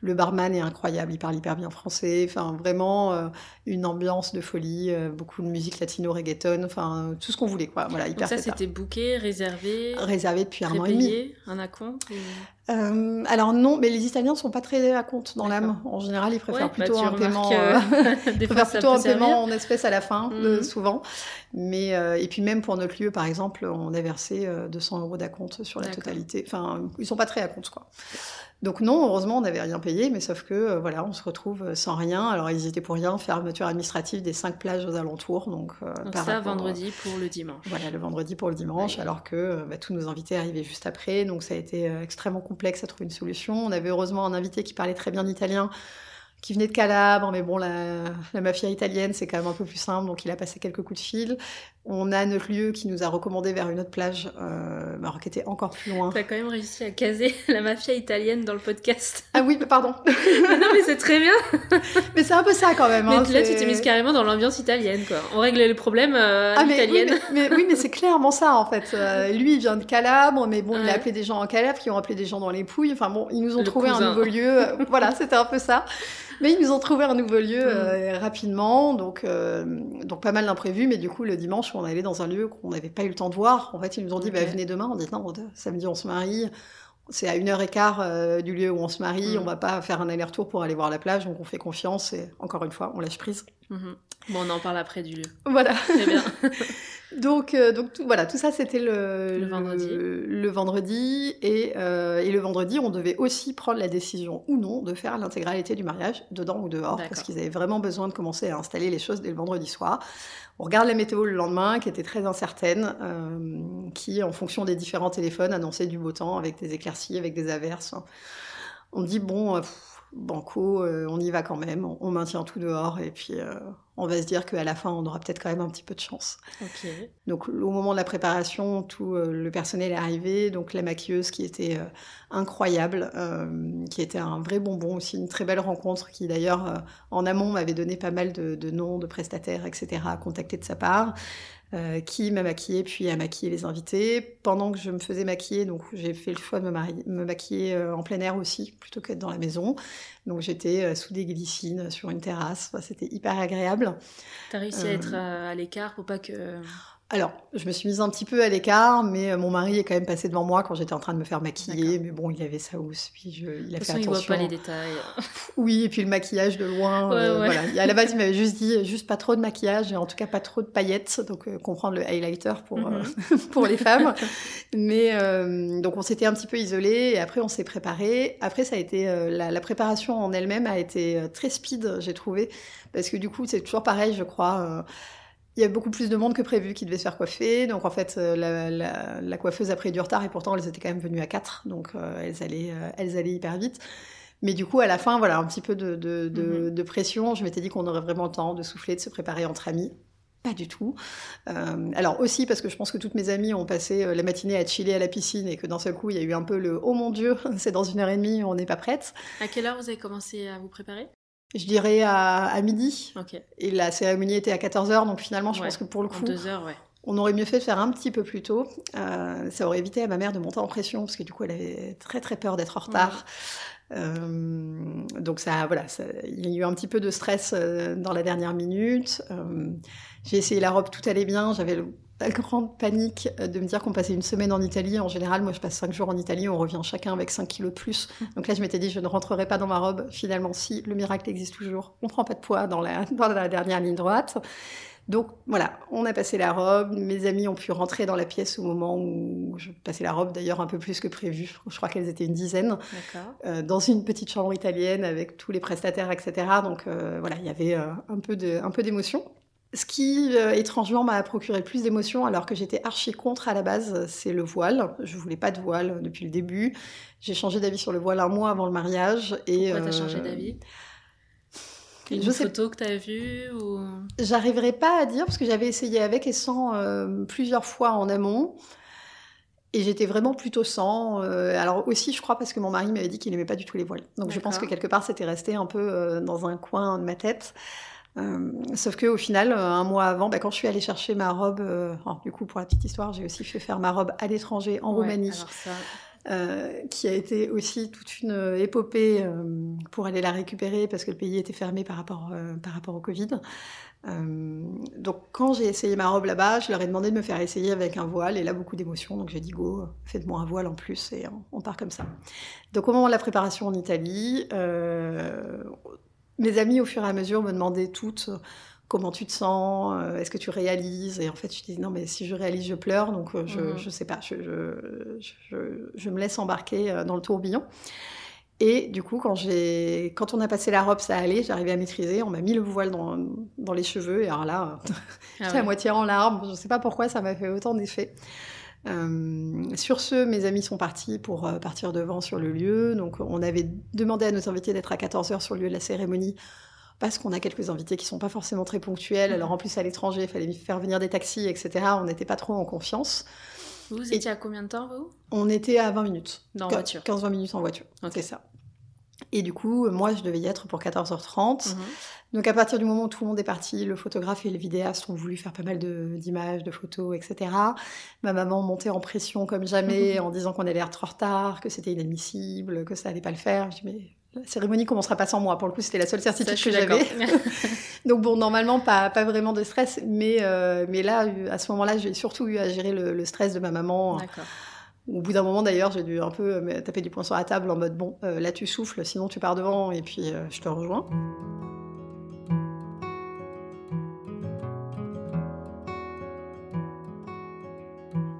[0.00, 3.28] Le barman est incroyable, il parle hyper bien français, enfin vraiment euh,
[3.64, 6.12] une ambiance de folie, euh, beaucoup de musique latino,
[6.64, 7.86] enfin tout ce qu'on voulait, quoi.
[7.88, 11.32] Voilà, Donc hyper ça, c'était booké, réservé, réservé depuis un an et demi.
[11.46, 12.14] un acompte ou-
[12.68, 15.78] Euh, alors non, mais les Italiens sont pas très à compte dans l'âme.
[15.84, 17.50] En général, ils préfèrent Ouais, plutôt un paiement.
[17.52, 20.62] euh, euh, ils préfèrent plutôt un paiement en espèces à la fin, euh, Mhm.
[20.64, 21.02] souvent.
[21.54, 24.98] Mais euh, et puis même pour notre lieu, par exemple, on a versé euh, 200
[25.00, 26.42] euros d'acompte sur la totalité.
[26.46, 27.86] Enfin, ils sont pas très à compte, quoi.
[28.62, 31.62] Donc non, heureusement, on n'avait rien payé, mais sauf que euh, voilà, on se retrouve
[31.62, 32.26] euh, sans rien.
[32.28, 35.72] Alors ils étaient pour rien, fermeture administrative des cinq plages aux alentours, donc.
[35.82, 37.58] euh, Donc par ça, rapport, euh, vendredi pour le dimanche.
[37.66, 39.02] voilà, le vendredi pour le dimanche, Ouais.
[39.02, 42.02] alors que euh, bah, tous nos invités arrivaient juste après, donc ça a été euh,
[42.02, 43.54] extrêmement complexe à trouver une solution.
[43.66, 45.68] On avait heureusement un invité qui parlait très bien l'italien,
[46.40, 49.64] qui venait de Calabre, mais bon, la, la mafia italienne, c'est quand même un peu
[49.66, 51.38] plus simple, donc il a passé quelques coups de fil.
[51.88, 54.96] On a notre lieu qui nous a recommandé vers une autre plage, euh,
[55.26, 56.10] était encore plus loin.
[56.14, 59.24] T'as quand même réussi à caser la mafia italienne dans le podcast.
[59.34, 61.32] Ah oui, mais pardon, Mais non, mais c'est très bien.
[62.16, 63.06] mais c'est un peu ça quand même.
[63.08, 65.16] Mais hein, là, tu t'es mise carrément dans l'ambiance italienne, quoi.
[65.34, 68.54] On règle les problèmes euh, Ah, mais, oui, mais, mais- oui, mais c'est clairement ça
[68.56, 68.92] en fait.
[68.94, 71.78] Euh, lui, il vient de Calabre, mais bon, il a appelé des gens en Calabre
[71.78, 72.92] qui ont appelé des gens dans les Pouilles.
[72.92, 74.06] Enfin bon, ils nous ont Le trouvé cousin.
[74.06, 74.62] un nouveau lieu.
[74.62, 75.84] Euh, voilà, c'était un peu ça.
[76.42, 77.68] Mais ils nous ont trouvé un nouveau lieu Mm.
[77.68, 79.64] euh, rapidement, donc, euh,
[80.04, 80.86] donc pas mal d'imprévus.
[80.86, 83.14] Mais du coup, le dimanche, on allait dans un lieu qu'on n'avait pas eu le
[83.14, 83.74] temps de voir.
[83.74, 84.88] En fait, ils nous ont dit, bah, venez demain.
[84.92, 86.48] On dit, non, samedi, on se marie.
[87.08, 89.36] C'est à une heure et quart euh, du lieu où on se marie.
[89.36, 89.40] Mm.
[89.40, 91.24] On va pas faire un aller-retour pour aller voir la plage.
[91.24, 93.46] Donc on fait confiance et encore une fois, on lâche prise.
[93.70, 93.96] Mhm.
[94.30, 95.30] Bon, on en parle après du lieu.
[95.44, 95.74] Voilà.
[95.74, 96.24] Très bien.
[97.20, 99.88] Donc, euh, donc tout, voilà, tout ça c'était le, Le vendredi.
[99.88, 104.58] Le, le vendredi et, euh, et le vendredi, on devait aussi prendre la décision ou
[104.58, 108.12] non de faire l'intégralité du mariage, dedans ou dehors, parce qu'ils avaient vraiment besoin de
[108.12, 110.00] commencer à installer les choses dès le vendredi soir.
[110.58, 114.76] On regarde la météo le lendemain, qui était très incertaine, euh, qui, en fonction des
[114.76, 117.94] différents téléphones, annonçait du beau temps avec des éclaircies, avec des averses.
[118.92, 122.58] On dit bon, pff, banco, euh, on y va quand même, on, on maintient tout
[122.58, 123.54] dehors et puis euh,
[123.96, 125.94] on va se dire qu'à la fin, on aura peut-être quand même un petit peu
[125.94, 126.38] de chance.
[127.26, 131.30] Donc au moment de la préparation, tout euh, le personnel est arrivé, donc la maquilleuse
[131.30, 131.78] qui était
[132.30, 133.10] incroyable,
[133.90, 137.74] qui était un vrai bonbon aussi, une très belle rencontre, qui d'ailleurs en amont m'avait
[137.74, 140.02] donné pas mal de, de noms de prestataires, etc.
[140.06, 141.14] à contacter de sa part,
[141.74, 144.20] euh, qui m'a maquillée puis a maquillé les invités.
[144.20, 147.94] Pendant que je me faisais maquiller, donc j'ai fait le choix de me, maquiller euh,
[147.94, 149.74] en plein air aussi, plutôt qu'être dans la maison.
[150.26, 153.96] Donc j'étais euh, sous des glycines sur une terrasse, Enfin, c'était hyper agréable.
[154.50, 156.60] T'as réussi à être à, à l'écart pour pas que.
[157.08, 159.84] Alors, je me suis mise un petit peu à l'écart, mais euh, mon mari est
[159.84, 162.00] quand même passé devant moi quand j'étais en train de me faire maquiller.
[162.00, 164.06] Mais bon, il avait sa housse, puis je, il De a toute fait façon, il
[164.08, 164.34] voit attention.
[164.34, 164.90] pas les détails.
[165.56, 167.08] Oui, et puis le maquillage de loin.
[167.08, 167.46] Ouais, euh, ouais.
[167.46, 167.64] Voilà.
[167.68, 169.96] Et à la base, il m'avait juste dit, euh, juste pas trop de maquillage, et
[169.96, 173.02] en tout cas pas trop de paillettes, donc euh, comprendre le highlighter pour, euh,
[173.52, 174.12] pour les femmes.
[174.74, 175.12] Mais
[175.80, 178.36] donc on s'était un petit peu isolés, et après on s'est préparé.
[178.40, 182.48] Après, ça a été la, la préparation en elle-même a été très speed, j'ai trouvé,
[182.92, 184.84] parce que du coup, c'est toujours pareil, je crois.
[185.56, 187.66] Il y a beaucoup plus de monde que prévu qui devait se faire coiffer.
[187.66, 190.68] Donc en fait, euh, la, la- la coiffeuse a pris du retard et pourtant elles
[190.68, 191.62] étaient quand même venues à quatre.
[191.66, 193.78] Donc euh, elles, allaient, euh, elles allaient hyper vite.
[194.42, 197.34] Mais du coup, à la fin, voilà, un petit peu de, de, de- de pression.
[197.34, 199.92] Je m'étais dit qu'on aurait vraiment le temps de souffler, de se préparer entre amis.
[200.42, 200.94] Pas du tout.
[201.48, 204.56] Euh, alors aussi parce que je pense que toutes mes amies ont passé la matinée
[204.56, 206.42] à chiller à la piscine et que d'un seul coup, il y a eu un
[206.42, 209.12] peu le «Oh mon Dieu, c'est dans une heure et demie, on n'est pas prête
[209.40, 211.08] À quelle heure vous avez commencé à vous préparer».
[211.54, 213.14] Je dirais à, à midi.
[213.58, 215.68] Et la cérémonie était à 14h, donc finalement, je Ouais.
[215.68, 216.74] pense que pour le coup, heures, ouais.
[217.04, 218.66] on aurait mieux fait de faire un petit peu plus tôt.
[218.96, 221.44] Euh, ça aurait évité à ma mère de monter en pression, parce que du coup,
[221.44, 223.24] elle avait très très peur d'être en retard.
[223.92, 227.94] Euh, donc ça, voilà, ça- il y a eu un petit peu de stress euh,
[227.94, 229.22] dans la dernière minute.
[230.24, 231.54] J'ai essayé la robe, tout allait bien.
[231.54, 234.98] J'avais le- la grande panique euh, de me dire qu'on passait une semaine en Italie.
[234.98, 237.70] En général, moi, je passe cinq jours en Italie, on revient chacun avec 5 kilos
[237.70, 238.08] de plus.
[238.36, 240.06] Donc là, je m'étais dit, je ne rentrerai pas dans ma robe.
[240.10, 241.94] Finalement, si, le miracle existe toujours.
[242.02, 244.38] On prend pas de poids dans la, dans la dernière ligne droite.
[245.08, 246.92] Donc voilà, on a passé la robe.
[246.96, 250.32] Mes amis ont pu rentrer dans la pièce au moment où je passais la robe,
[250.32, 251.56] d'ailleurs un peu plus que prévu.
[251.68, 252.76] Je crois qu'elles étaient une dizaine
[253.44, 256.46] euh, dans une petite chambre italienne avec tous les prestataires, etc.
[256.64, 259.22] Donc euh, voilà, il y avait euh, un peu d'émotion.
[259.74, 263.62] Ce qui, euh, étrangement, m'a procuré plus d'émotion, alors que j'étais archi contre à la
[263.62, 264.94] base, c'est le voile.
[265.00, 266.74] Je voulais pas de voile depuis le début.
[267.20, 269.36] J'ai changé d'avis sur le voile un mois avant le mariage.
[269.46, 270.56] Et, Pourquoi t'as euh, changé d'avis?
[272.10, 273.80] Une Je sais- photo que tu as vue ou...
[274.20, 278.08] J'arriverai pas à dire parce que j'avais essayé avec et sans euh, plusieurs fois en
[278.08, 278.54] amont.
[279.72, 281.22] Et j'étais vraiment plutôt sans.
[281.22, 283.64] euh, alors aussi, je crois, parce que mon mari m'avait dit qu'il n'aimait pas du
[283.66, 284.04] tout les voiles.
[284.16, 287.04] Donc je pense que quelque part, c'était resté un peu euh, dans un coin de
[287.04, 287.52] ma tête.
[288.18, 291.14] Euh, sauf que au final, euh, un mois avant, bah, quand je suis allée chercher
[291.14, 293.92] ma robe, euh, alors, du coup pour la petite histoire, j'ai aussi fait faire ma
[293.92, 295.70] robe à l'étranger en Ouais, Roumanie, ça,
[296.90, 299.24] qui a été aussi toute une épopée
[299.92, 302.32] pour aller la récupérer parce que le pays était fermé par rapport,
[302.64, 303.28] par rapport au Covid.
[304.96, 307.70] Donc quand j'ai essayé ma robe là-bas, je leur ai demandé de me faire essayer
[307.70, 309.16] avec un voile et là beaucoup d'émotions.
[309.16, 312.06] Donc j'ai dit go, faites-moi un voile en plus et on, on part comme ça.
[312.72, 314.48] Donc au moment de la préparation en Italie,
[316.38, 318.38] mes amis au fur et à mesure me demandaient toutes euh,
[318.88, 321.18] comment tu te sens, euh, est-ce que tu réalises?
[321.20, 323.60] Et en fait je dis non mais si je réalise je pleure donc euh, je,
[323.60, 323.76] Mhm.
[323.76, 324.34] je sais pas, je,
[325.20, 327.62] je, je- je me laisse embarquer dans le tourbillon.
[328.58, 331.76] Et du coup, quand, j'ai, quand on a passé la robe, ça allait, j'arrivais à
[331.76, 332.22] maîtriser.
[332.22, 333.18] On m'a mis le voile dans,
[333.58, 334.22] dans les cheveux.
[334.24, 334.80] Et alors là,
[335.40, 335.58] ah J'étais ouais.
[335.58, 338.14] à moitié en larmes, je ne sais pas pourquoi ça m'a fait autant d'effet.
[338.86, 342.94] Euh, sur ce, mes amis sont partis pour euh, partir devant sur le lieu.
[342.94, 345.80] Donc, on avait demandé à nos invités d'être à 14h sur le lieu de la
[345.80, 346.36] cérémonie
[346.98, 349.32] parce qu'on a quelques invités qui sont pas forcément très ponctuels.
[349.32, 351.84] Alors, en plus, à l'étranger, il fallait faire venir des taxis, etc.
[352.00, 353.24] On n'était pas trop en confiance.
[353.90, 355.10] Vous étiez à combien de temps, vous?
[355.30, 356.42] On était à 20 minutes.
[356.54, 357.02] Dans Qu- voiture.
[357.02, 358.42] 15-20 minutes en voiture, c'est ça.
[359.32, 361.74] Et du coup, moi, je devais y être pour 14h30.
[361.74, 361.82] Mhm.
[362.32, 364.58] Donc à partir du moment où tout le monde est parti, le photographe et le
[364.58, 367.50] vidéaste ont voulu faire pas mal d'images, de, photos, etc.
[368.22, 371.60] Ma maman montait en pression comme jamais en disant qu'on allait être trop en retard,
[371.60, 373.70] que c'était inadmissible, que ça allait pas le faire.
[373.70, 374.00] Je dis mais
[374.34, 375.56] la cérémonie commencera pas sans moi.
[375.56, 377.06] Pour le coup, c'était la seule certitude que j'avais.
[378.04, 381.96] Donc bon, normalement pas, pas vraiment de stress, mais euh, mais là à ce moment-là,
[381.96, 384.16] j'ai surtout eu à gérer le, le stress de ma maman.
[384.16, 384.44] D'accord.
[385.08, 387.36] Au bout d'un moment d'ailleurs, j'ai dû un peu euh, me taper du poing sur
[387.36, 390.32] la table en mode bon, euh, là tu souffles, sinon tu pars devant et puis
[390.32, 391.06] euh, je te rejoins.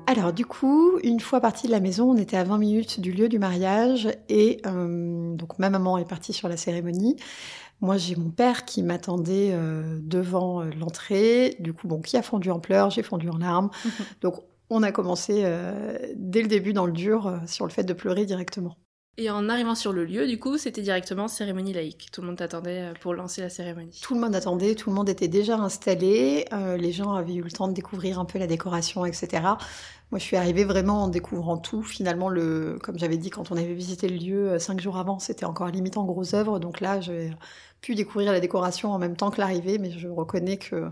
[0.09, 3.13] Alors du coup, une fois parti de la maison, on était à 20 minutes du
[3.13, 7.17] lieu du mariage et euh, donc ma maman est partie sur la cérémonie.
[7.81, 11.57] Moi, j'ai mon père qui m'attendait euh, devant l'entrée.
[11.61, 13.71] Du coup, bon, qui a fondu en pleurs, j'ai fondu en larmes.
[14.23, 14.37] Donc,
[14.71, 17.93] on a commencé euh, dès le début dans le dur euh, sur le fait de
[17.93, 18.77] pleurer directement.
[19.19, 22.11] Et en arrivant sur le lieu, du coup, c'était directement cérémonie laïque.
[22.13, 23.99] Tout le monde t'attendait euh, pour lancer la cérémonie.
[24.03, 27.41] Tout le monde attendait, tout le monde était déjà installé, euh, les gens avaient eu
[27.41, 29.43] le temps de découvrir un peu la décoration, etc.
[30.11, 31.83] Moi, je suis arrivée vraiment en découvrant tout.
[31.83, 35.47] Finalement, le, comme j'avais dit, quand on avait visité le lieu cinq jours avant, c'était
[35.47, 36.59] encore limite en gros œuvre.
[36.59, 37.31] Donc là, j'ai
[37.81, 40.91] pu découvrir la décoration en même temps que l'arrivée, mais je reconnais que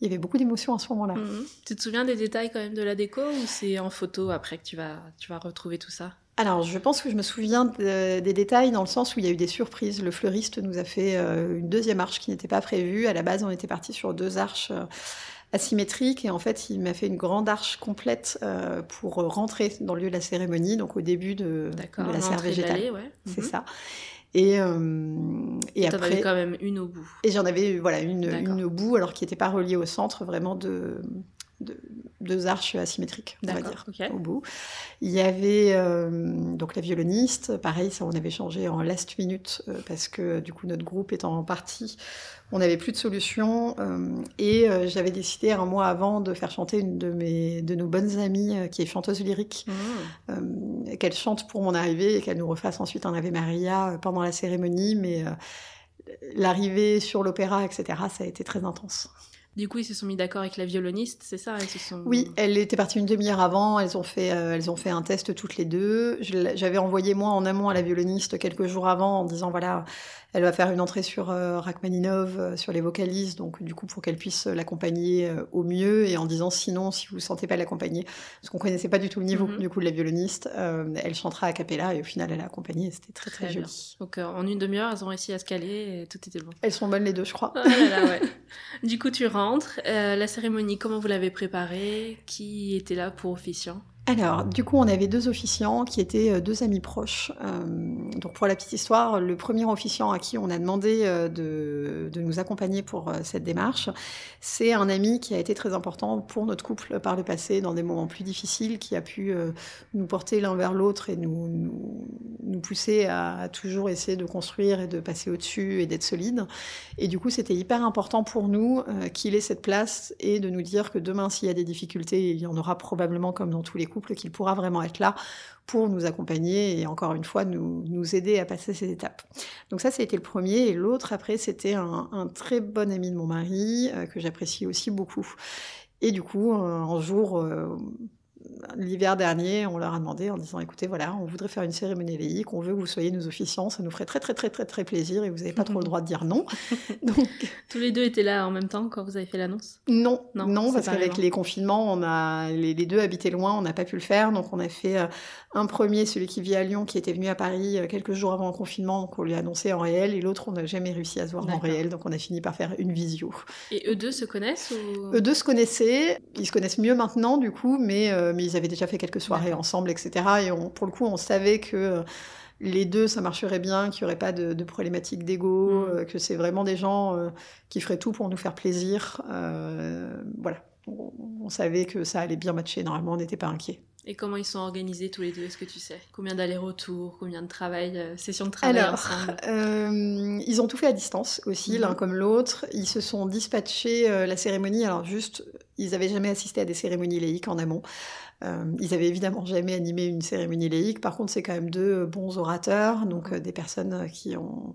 [0.00, 1.14] il y avait beaucoup d'émotions à ce moment-là.
[1.14, 1.44] Mhm.
[1.64, 4.58] Tu te souviens des détails quand même de la déco ou c'est en photo après
[4.58, 6.12] que tu vas, tu vas retrouver tout ça?
[6.38, 9.24] Alors, je pense que je me souviens de- des détails dans le sens où il
[9.24, 10.02] y a eu des surprises.
[10.02, 13.06] Le fleuriste nous a fait euh, une deuxième arche qui n'était pas prévue.
[13.06, 14.84] À la base, on était parti sur deux arches euh,
[15.52, 19.94] asymétriques et en fait, il m'a fait une grande arche complète euh, pour rentrer dans
[19.94, 22.90] le lieu de la cérémonie, donc au début de, la serre végétale.
[22.92, 23.10] ouais.
[23.24, 23.48] C'est Mhm.
[23.50, 23.64] ça.
[24.36, 27.08] Et, euh, et T'en avais après, quand même une au bout.
[27.24, 30.26] et j'en avais voilà une, une au bout, alors qui n'était pas reliée au centre,
[30.26, 31.00] vraiment de,
[31.60, 31.80] de-
[32.20, 34.42] deux arches asymétriques, on va dire, au bout.
[35.00, 36.08] Il y avait euh,
[36.56, 40.52] donc la violoniste, pareil, ça on avait changé en last minute euh, parce que du
[40.52, 41.96] coup notre groupe étant en partie,
[42.52, 46.78] on n'avait plus de solution euh, et j'avais décidé un mois avant de faire chanter
[46.78, 49.66] une de mes de nos bonnes amies qui est chanteuse lyrique
[50.30, 54.22] euh, qu'elle chante pour mon arrivée et qu'elle nous refasse ensuite un Ave Maria pendant
[54.22, 55.24] la cérémonie, mais
[56.34, 59.08] l'arrivée sur l'opéra, etc., ça a été très intense.
[59.56, 62.02] Du coup, ils se sont mis d'accord avec la violoniste, c'est ça se sont...
[62.04, 65.00] Oui, elle était partie une demi-heure avant, elles ont, fait, euh, elles ont fait un
[65.00, 66.18] test toutes les deux.
[66.20, 69.86] J'avais envoyé moi en amont à la violoniste quelques jours avant en disant voilà,
[70.36, 73.86] elle va faire une entrée sur euh, Rachmaninov, euh, sur les vocalises, donc du coup
[73.86, 77.46] pour qu'elle puisse l'accompagner euh, au mieux et en disant sinon si vous ne sentez
[77.46, 79.56] pas l'accompagner, parce qu'on connaissait pas du tout le niveau Mhm.
[79.56, 82.88] du coup de la violoniste, elle chantera a cappella et au final elle a accompagné
[82.88, 83.96] et c'était très très, joli.
[83.98, 86.50] Donc en une demi-heure, elles ont réussi à se caler et tout était bon.
[86.60, 87.52] Elles sont bonnes les deux je crois.
[87.54, 88.20] Là là, ouais.
[88.82, 89.80] Du coup, tu rentres.
[89.84, 92.18] La cérémonie, comment vous l'avez préparée?
[92.26, 93.80] Qui était là pour officiant?
[94.08, 97.32] Alors, du coup, on avait deux officiants qui étaient euh, deux amis proches.
[97.42, 97.64] Euh,
[98.18, 102.20] donc, pour la petite histoire, le premier officiant à qui on a demandé euh, de,
[102.20, 103.90] nous accompagner pour cette démarche,
[104.40, 107.74] c'est un ami qui a été très important pour notre couple par le passé, dans
[107.74, 109.34] des moments plus difficiles, qui a pu
[109.92, 114.86] nous porter l'un vers l'autre et nous, nous, pousser à, toujours essayer de construire et
[114.86, 116.46] de passer au-dessus et d'être solide.
[116.96, 120.62] Et du coup, c'était hyper important pour nous qu'il ait cette place et de nous
[120.62, 123.62] dire que demain, s'il y a des difficultés, il y en aura probablement comme dans
[123.62, 125.14] tous les couples qu'il pourra vraiment être là
[125.66, 129.22] pour nous accompagner et encore une fois nous, aider à passer ces étapes.
[129.70, 130.68] Donc ça, c'était le premier.
[130.68, 134.90] Et l'autre, après, c'était un, très bon ami de mon mari euh, que j'apprécie aussi
[134.90, 135.26] beaucoup.
[136.02, 137.76] Et du coup, un jour, euh,
[138.76, 142.16] l'hiver dernier, on leur a demandé en disant écoutez, voilà, on voudrait faire une cérémonie
[142.16, 144.64] laïque, on veut que vous soyez nos officiants, ça nous ferait très très très très
[144.64, 146.46] très plaisir et vous n'avez pas trop le droit de dire non.
[147.02, 147.28] Donc
[147.68, 149.80] tous les deux étaient là en même temps quand vous avez fait l'annonce?
[149.88, 153.72] Non, non, non parce qu'avec les confinements, on a les, deux habitaient loin, on n'a
[153.72, 155.06] pas pu le faire, donc on a fait euh,
[155.54, 158.32] un premier, celui qui vit à Lyon, qui était venu à Paris euh, quelques jours
[158.32, 160.92] avant le confinement, donc on lui a annoncé en réel, et l'autre on n'a jamais
[160.92, 163.32] réussi à se voir en réel, donc on a fini par faire une visio.
[163.70, 165.14] Et eux deux se connaissent ou...
[165.16, 168.56] Eux deux se connaissaient, ils se connaissent mieux maintenant du coup, mais euh, mais ils
[168.56, 170.24] avaient déjà fait quelques soirées ensemble, etc.
[170.44, 172.02] Et on, pour le coup, on savait que euh,
[172.60, 175.88] les deux, ça marcherait bien, qu'il n'y aurait pas de, de problématique d'ego, mm.
[175.88, 177.30] euh, que c'est vraiment des gens euh,
[177.68, 179.20] qui feraient tout pour nous faire plaisir.
[180.38, 182.82] voilà, on, on, savait que ça allait bien matcher.
[182.84, 183.80] Normalement, on n'était pas inquiet.
[184.08, 186.00] Et comment ils sont organisés tous les deux Est-ce que tu sais?
[186.12, 189.34] Combien d'allers-retours Combien de travail Sessions de travail Alors, ensemble?
[190.46, 191.80] Ils ont tout fait à distance aussi, mm -hmm.
[191.80, 192.66] l'un comme l'autre.
[192.72, 194.84] Ils se sont dispatchés la cérémonie.
[194.84, 195.42] Alors juste,
[195.78, 197.82] ils n'avaient jamais assisté à des cérémonies laïques en amont.
[198.44, 201.00] Euh, ils avaient évidemment jamais animé une cérémonie laïque.
[201.00, 204.74] Par contre, c'est quand même deux bons orateurs, donc euh, des personnes qui ont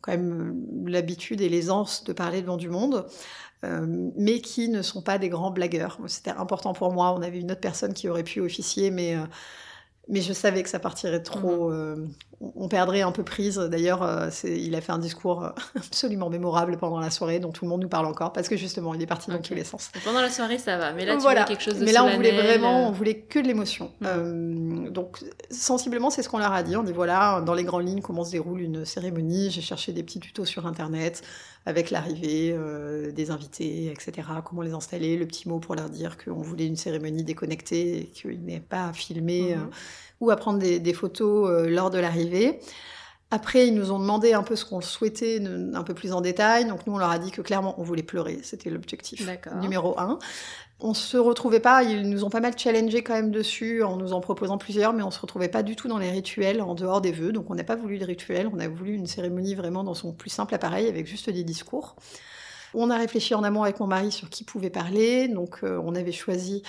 [0.00, 3.06] quand même l'habitude et l'aisance de parler devant du monde.
[3.64, 5.98] Euh, mais qui ne sont pas des grands blagueurs.
[6.06, 7.12] C'était important pour moi.
[7.12, 9.24] On avait une autre personne qui aurait pu officier, mais euh,
[10.10, 11.70] mais je savais que ça partirait trop.
[11.70, 12.06] Euh,
[12.40, 13.58] on perdrait un peu prise.
[13.58, 17.64] D'ailleurs, euh, il a fait un discours euh, absolument mémorable pendant la soirée, dont tout
[17.64, 19.90] le monde nous parle encore, parce que justement, il est parti dans tous les sens.
[19.94, 20.92] Et pendant la soirée, ça va.
[20.92, 21.44] Mais là, tu voilà.
[21.44, 23.92] quelque chose de Mais là, on voulait vraiment, on voulait que de l'émotion.
[24.00, 24.06] Mmh.
[24.06, 26.76] Euh, donc, sensiblement, c'est ce qu'on leur a dit.
[26.76, 29.50] On dit voilà, dans les grandes lignes, comment se déroule une cérémonie.
[29.50, 31.22] J'ai cherché des petits tutos sur Internet
[31.66, 34.28] avec l'arrivée euh, des invités, etc.
[34.44, 38.06] Comment les installer, le petit mot pour leur dire qu'on voulait une cérémonie déconnectée et
[38.06, 39.60] qu'il n'est pas à filmer mmh.
[39.60, 39.64] euh,
[40.20, 42.60] ou à prendre des, des photos euh, lors de l'arrivée.
[43.30, 46.64] Après, ils nous ont demandé un peu ce qu'on souhaitait un peu plus en détail.
[46.64, 48.40] Donc nous, on leur a dit que clairement, on voulait pleurer.
[48.42, 49.24] C'était l'objectif
[49.60, 50.18] numéro un.
[50.82, 54.14] On se retrouvait pas, ils nous ont pas mal challengé quand même dessus en nous
[54.14, 57.02] en proposant plusieurs, mais on se retrouvait pas du tout dans les rituels en dehors
[57.02, 57.32] des vœux.
[57.32, 60.12] Donc on n'a pas voulu de rituel, on a voulu une cérémonie vraiment dans son
[60.12, 61.96] plus simple appareil avec juste des discours.
[62.72, 65.28] On a réfléchi en amont avec mon mari sur qui pouvait parler.
[65.28, 66.62] Donc euh, on avait choisi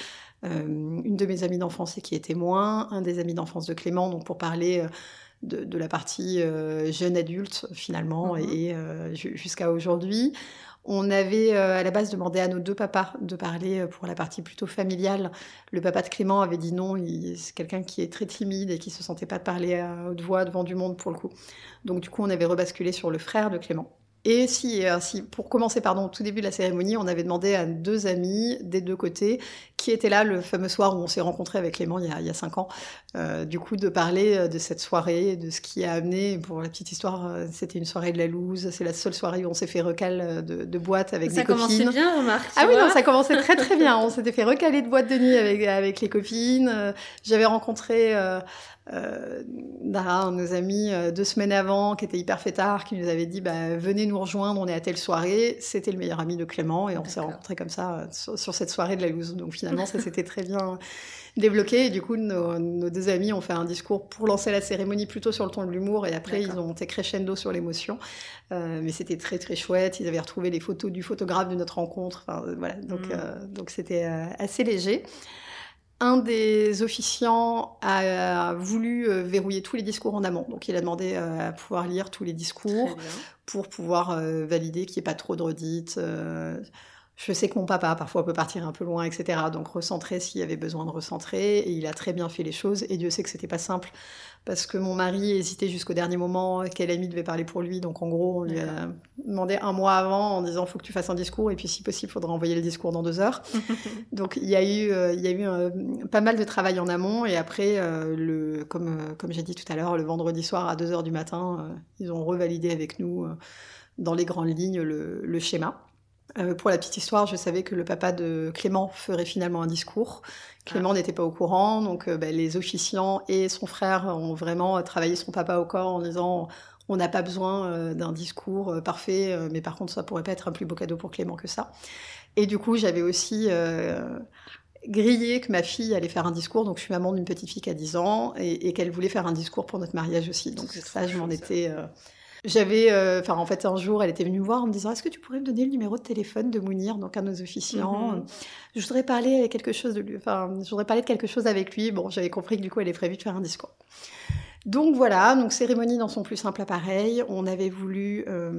[0.43, 3.73] euh, une de mes amies d'enfance et qui est témoin, un des amis d'enfance de
[3.73, 4.87] Clément, donc pour parler euh,
[5.43, 6.39] de, de, la partie
[6.91, 9.11] jeune adulte finalement mm -hmm.
[9.11, 10.33] et jusqu'à aujourd'hui.
[10.83, 14.15] On avait euh, à la base demandé à nos deux papas de parler pour la
[14.15, 15.31] partie plutôt familiale.
[15.71, 16.95] Le papa de Clément avait dit non,
[17.37, 20.21] c'est quelqu'un qui est très timide et qui se sentait pas de parler à haute
[20.21, 21.29] voix devant du monde pour le coup.
[21.85, 23.91] Donc du coup, on avait rebasculé sur le frère de Clément.
[24.23, 27.23] Et si, euh, si, pour commencer, pardon, au tout début de la cérémonie, on avait
[27.23, 29.41] demandé à deux amis des deux côtés
[29.81, 32.19] qui étaient là le fameux soir où on s'est rencontré avec Clément il y, a,
[32.19, 32.67] il y a cinq ans,
[33.15, 36.61] euh, du coup de parler euh, de cette soirée, de ce qui a amené, pour
[36.61, 39.49] la petite histoire, euh, c'était une soirée de la loose, c'est la seule soirée où
[39.49, 41.67] on s'est fait recal de, de boîte avec ça des copines.
[41.67, 42.51] Ça commençait bien, remarque.
[42.57, 43.97] Ah oui, non, ça commençait très très bien.
[44.01, 46.93] On s'était fait recaler de boîte de nuit avec, avec les copines.
[47.23, 48.15] J'avais rencontré
[48.93, 49.43] euh,
[49.83, 53.07] Dara, un de nos amis, euh, deux semaines avant, qui était hyper fêtard, qui nous
[53.07, 55.57] avait dit bah, venez nous rejoindre, on est à telle soirée.
[55.61, 58.55] C'était le meilleur ami de Clément et on s'est rencontrés comme ça euh, sur, sur,
[58.55, 59.35] cette soirée de la loose.
[59.35, 60.79] Donc finalement, ça s'était très bien
[61.37, 61.85] débloqué.
[61.85, 65.05] Et du coup, nos, nos, deux amis ont fait un discours pour lancer la cérémonie
[65.05, 67.99] plutôt sur le ton de l'humour et après ils ont monté crescendo sur l'émotion.
[68.51, 69.99] Euh, mais c'était très très chouette.
[69.99, 72.25] Ils avaient retrouvé les photos du photographe de notre rencontre.
[72.27, 73.11] Enfin, voilà, donc mm.
[73.11, 74.03] euh, donc c'était
[74.39, 75.03] assez léger
[76.01, 80.45] un des officiants a voulu euh, verrouiller tous les discours en amont.
[80.49, 82.97] Donc il a demandé euh, à pouvoir lire tous les discours
[83.45, 85.99] pour pouvoir euh, valider qu'il n'y ait pas trop de redites.
[87.23, 89.39] Je sais que mon papa, parfois, peut partir un peu loin, etc.
[89.53, 91.59] Donc, recentrer s'il y avait besoin de recentrer.
[91.59, 92.83] Et il a très bien fait les choses.
[92.89, 93.91] Et Dieu sait que c'était pas simple.
[94.43, 97.79] Parce que mon mari hésitait jusqu'au dernier moment quel ami devait parler pour lui.
[97.79, 98.89] Donc, en gros, on lui a
[99.23, 101.51] demandé un mois avant en disant faut que tu fasses un discours.
[101.51, 103.43] Et puis, si possible, il faudra envoyer le discours dans deux heures.
[104.11, 105.69] Donc, il y a eu, euh, il y a eu euh,
[106.09, 107.27] pas mal de travail en amont.
[107.27, 110.75] Et après, euh, le, comme, comme j'ai dit tout à l'heure, le vendredi soir à
[110.75, 113.27] 2 heures du matin, ils ont revalidé avec nous
[113.99, 115.85] dans les grandes lignes le, le schéma.
[116.37, 119.67] Euh, pour la petite histoire, je savais que le papa de Clément ferait finalement un
[119.67, 120.21] discours.
[120.65, 120.93] Clément ah.
[120.93, 125.15] n'était pas au courant, donc euh, bah, les officiants et son frère ont vraiment travaillé
[125.15, 126.47] son papa au corps en disant
[126.89, 130.47] on n'a pas besoin euh, d'un discours parfait, mais par contre ça pourrait pas être
[130.47, 131.71] un plus beau cadeau pour Clément que ça.
[132.37, 133.49] Et du coup, j'avais aussi
[134.87, 137.61] grillé que ma fille allait faire un discours, donc je suis maman d'une petite fille
[137.61, 140.51] qui a 10 ans, et, et qu'elle voulait faire un discours pour notre mariage aussi.
[140.51, 141.71] Donc ça, je m'en étais
[142.43, 144.91] J'avais, euh, enfin en fait un jour, elle était venue me voir en me disant
[144.91, 147.29] est-ce que tu pourrais me donner le numéro de téléphone de Mounir, donc un de
[147.29, 148.13] nos officiants.
[148.13, 148.25] Mhm.
[148.75, 151.75] Je voudrais parler quelque chose de lui, enfin je voudrais parler de quelque chose avec
[151.75, 151.91] lui.
[151.91, 153.75] Bon, j'avais compris que du coup elle est prévue de faire un discours.
[154.65, 157.23] Donc voilà, donc cérémonie dans son plus simple appareil.
[157.29, 158.51] On avait voulu, euh,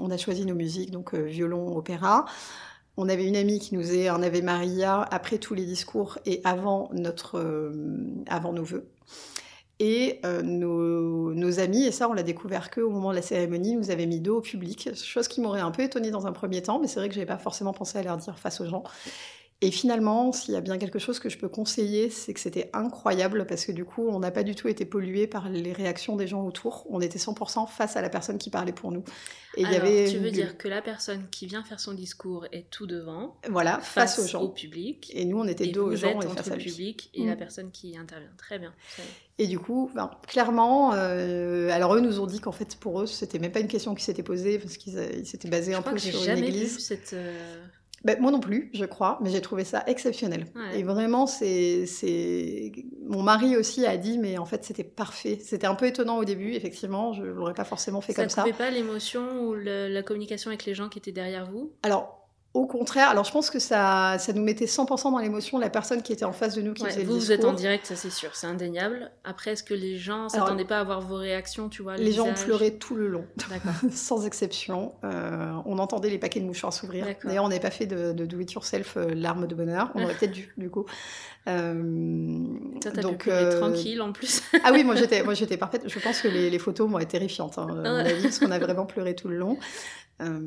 [0.00, 2.26] on a choisi nos musiques, donc euh, violon, opéra.
[2.96, 6.40] On avait une amie qui nous est en Ave Maria après tous les discours et
[6.44, 7.72] avant notre, euh,
[8.28, 8.86] avant nos vœux.
[9.84, 13.74] Et euh, nos, amis, et ça on l'a découvert que au moment de la cérémonie,
[13.74, 16.62] nous avaient mis dos au public, chose qui m'aurait un peu étonnée dans un premier
[16.62, 18.84] temps, mais c'est vrai que j'avais pas forcément pensé à leur dire face aux gens.
[19.62, 22.68] Et finalement, s'il y a bien quelque chose que je peux conseiller, c'est que c'était
[22.72, 26.16] incroyable parce que du coup, on n'a pas du tout été pollué par les réactions
[26.16, 26.84] des gens autour.
[26.90, 29.04] On était 100% face à la personne qui parlait pour nous.
[29.56, 32.46] Et il y avait tu veux dire que la personne qui vient faire son discours
[32.52, 35.96] est tout devant, voilà, face, aux gens, au public, et nous on était dos aux
[35.96, 36.64] gens et face lui.
[36.64, 37.28] public et Mm.
[37.28, 38.30] la personne qui intervient.
[38.38, 38.72] Très bien.
[39.38, 43.06] Et du coup, ben, clairement, euh, alors eux nous ont dit qu'en fait pour eux
[43.06, 45.92] c'était même pas une question qui s'était posée parce qu'ils s'étaient basés Je un crois
[45.92, 46.74] peu sur une église.
[46.74, 47.12] vu cette.
[47.12, 47.62] euh,
[48.04, 50.46] Ben, moi non plus, je crois, mais j'ai trouvé ça exceptionnel.
[50.56, 50.80] Ouais.
[50.80, 52.72] Et vraiment, c'est, c'est,
[53.06, 55.38] mon mari aussi a dit, mais en fait, c'était parfait.
[55.40, 58.30] C'était un peu étonnant au début, effectivement, je l'aurais pas forcément fait Ça comme ne
[58.30, 58.42] ça.
[58.42, 61.72] coupait pas l'émotion ou le- la communication avec les gens qui étaient derrière vous?
[61.82, 62.21] Alors,
[62.54, 66.02] au contraire, alors je pense que ça, ça nous mettait 100% dans l'émotion la personne
[66.02, 67.52] qui était en face de nous qui Ouais, faisait Vous, le vous êtes discours.
[67.54, 69.10] en direct, ça c'est sûr, c'est indéniable.
[69.24, 72.12] Après, est-ce que les gens s'attendaient pas à voir vos réactions, tu vois le Les
[72.12, 73.72] gens ont pleuré tout le long, D'accord.
[73.90, 74.92] sans exception.
[75.04, 77.06] Euh, on entendait les paquets de mouchoirs s'ouvrir.
[77.06, 77.28] D'accord.
[77.28, 79.90] D'ailleurs, on n'avait pas fait de, de do it yourself euh, l'arme de bonheur.
[79.94, 80.84] On aurait peut-être dû, du coup.
[81.48, 82.38] Euh,
[82.80, 84.42] Toi, donc, euh, tranquille en plus.
[84.64, 85.82] Ah oui, moi j'étais, moi j'étais parfaite.
[85.86, 88.10] Je pense que les, les photos m'ont été terrifiantes, hein, à mon Ouais.
[88.10, 89.58] avis, parce qu'on a vraiment pleuré tout le long.
[90.20, 90.38] Euh,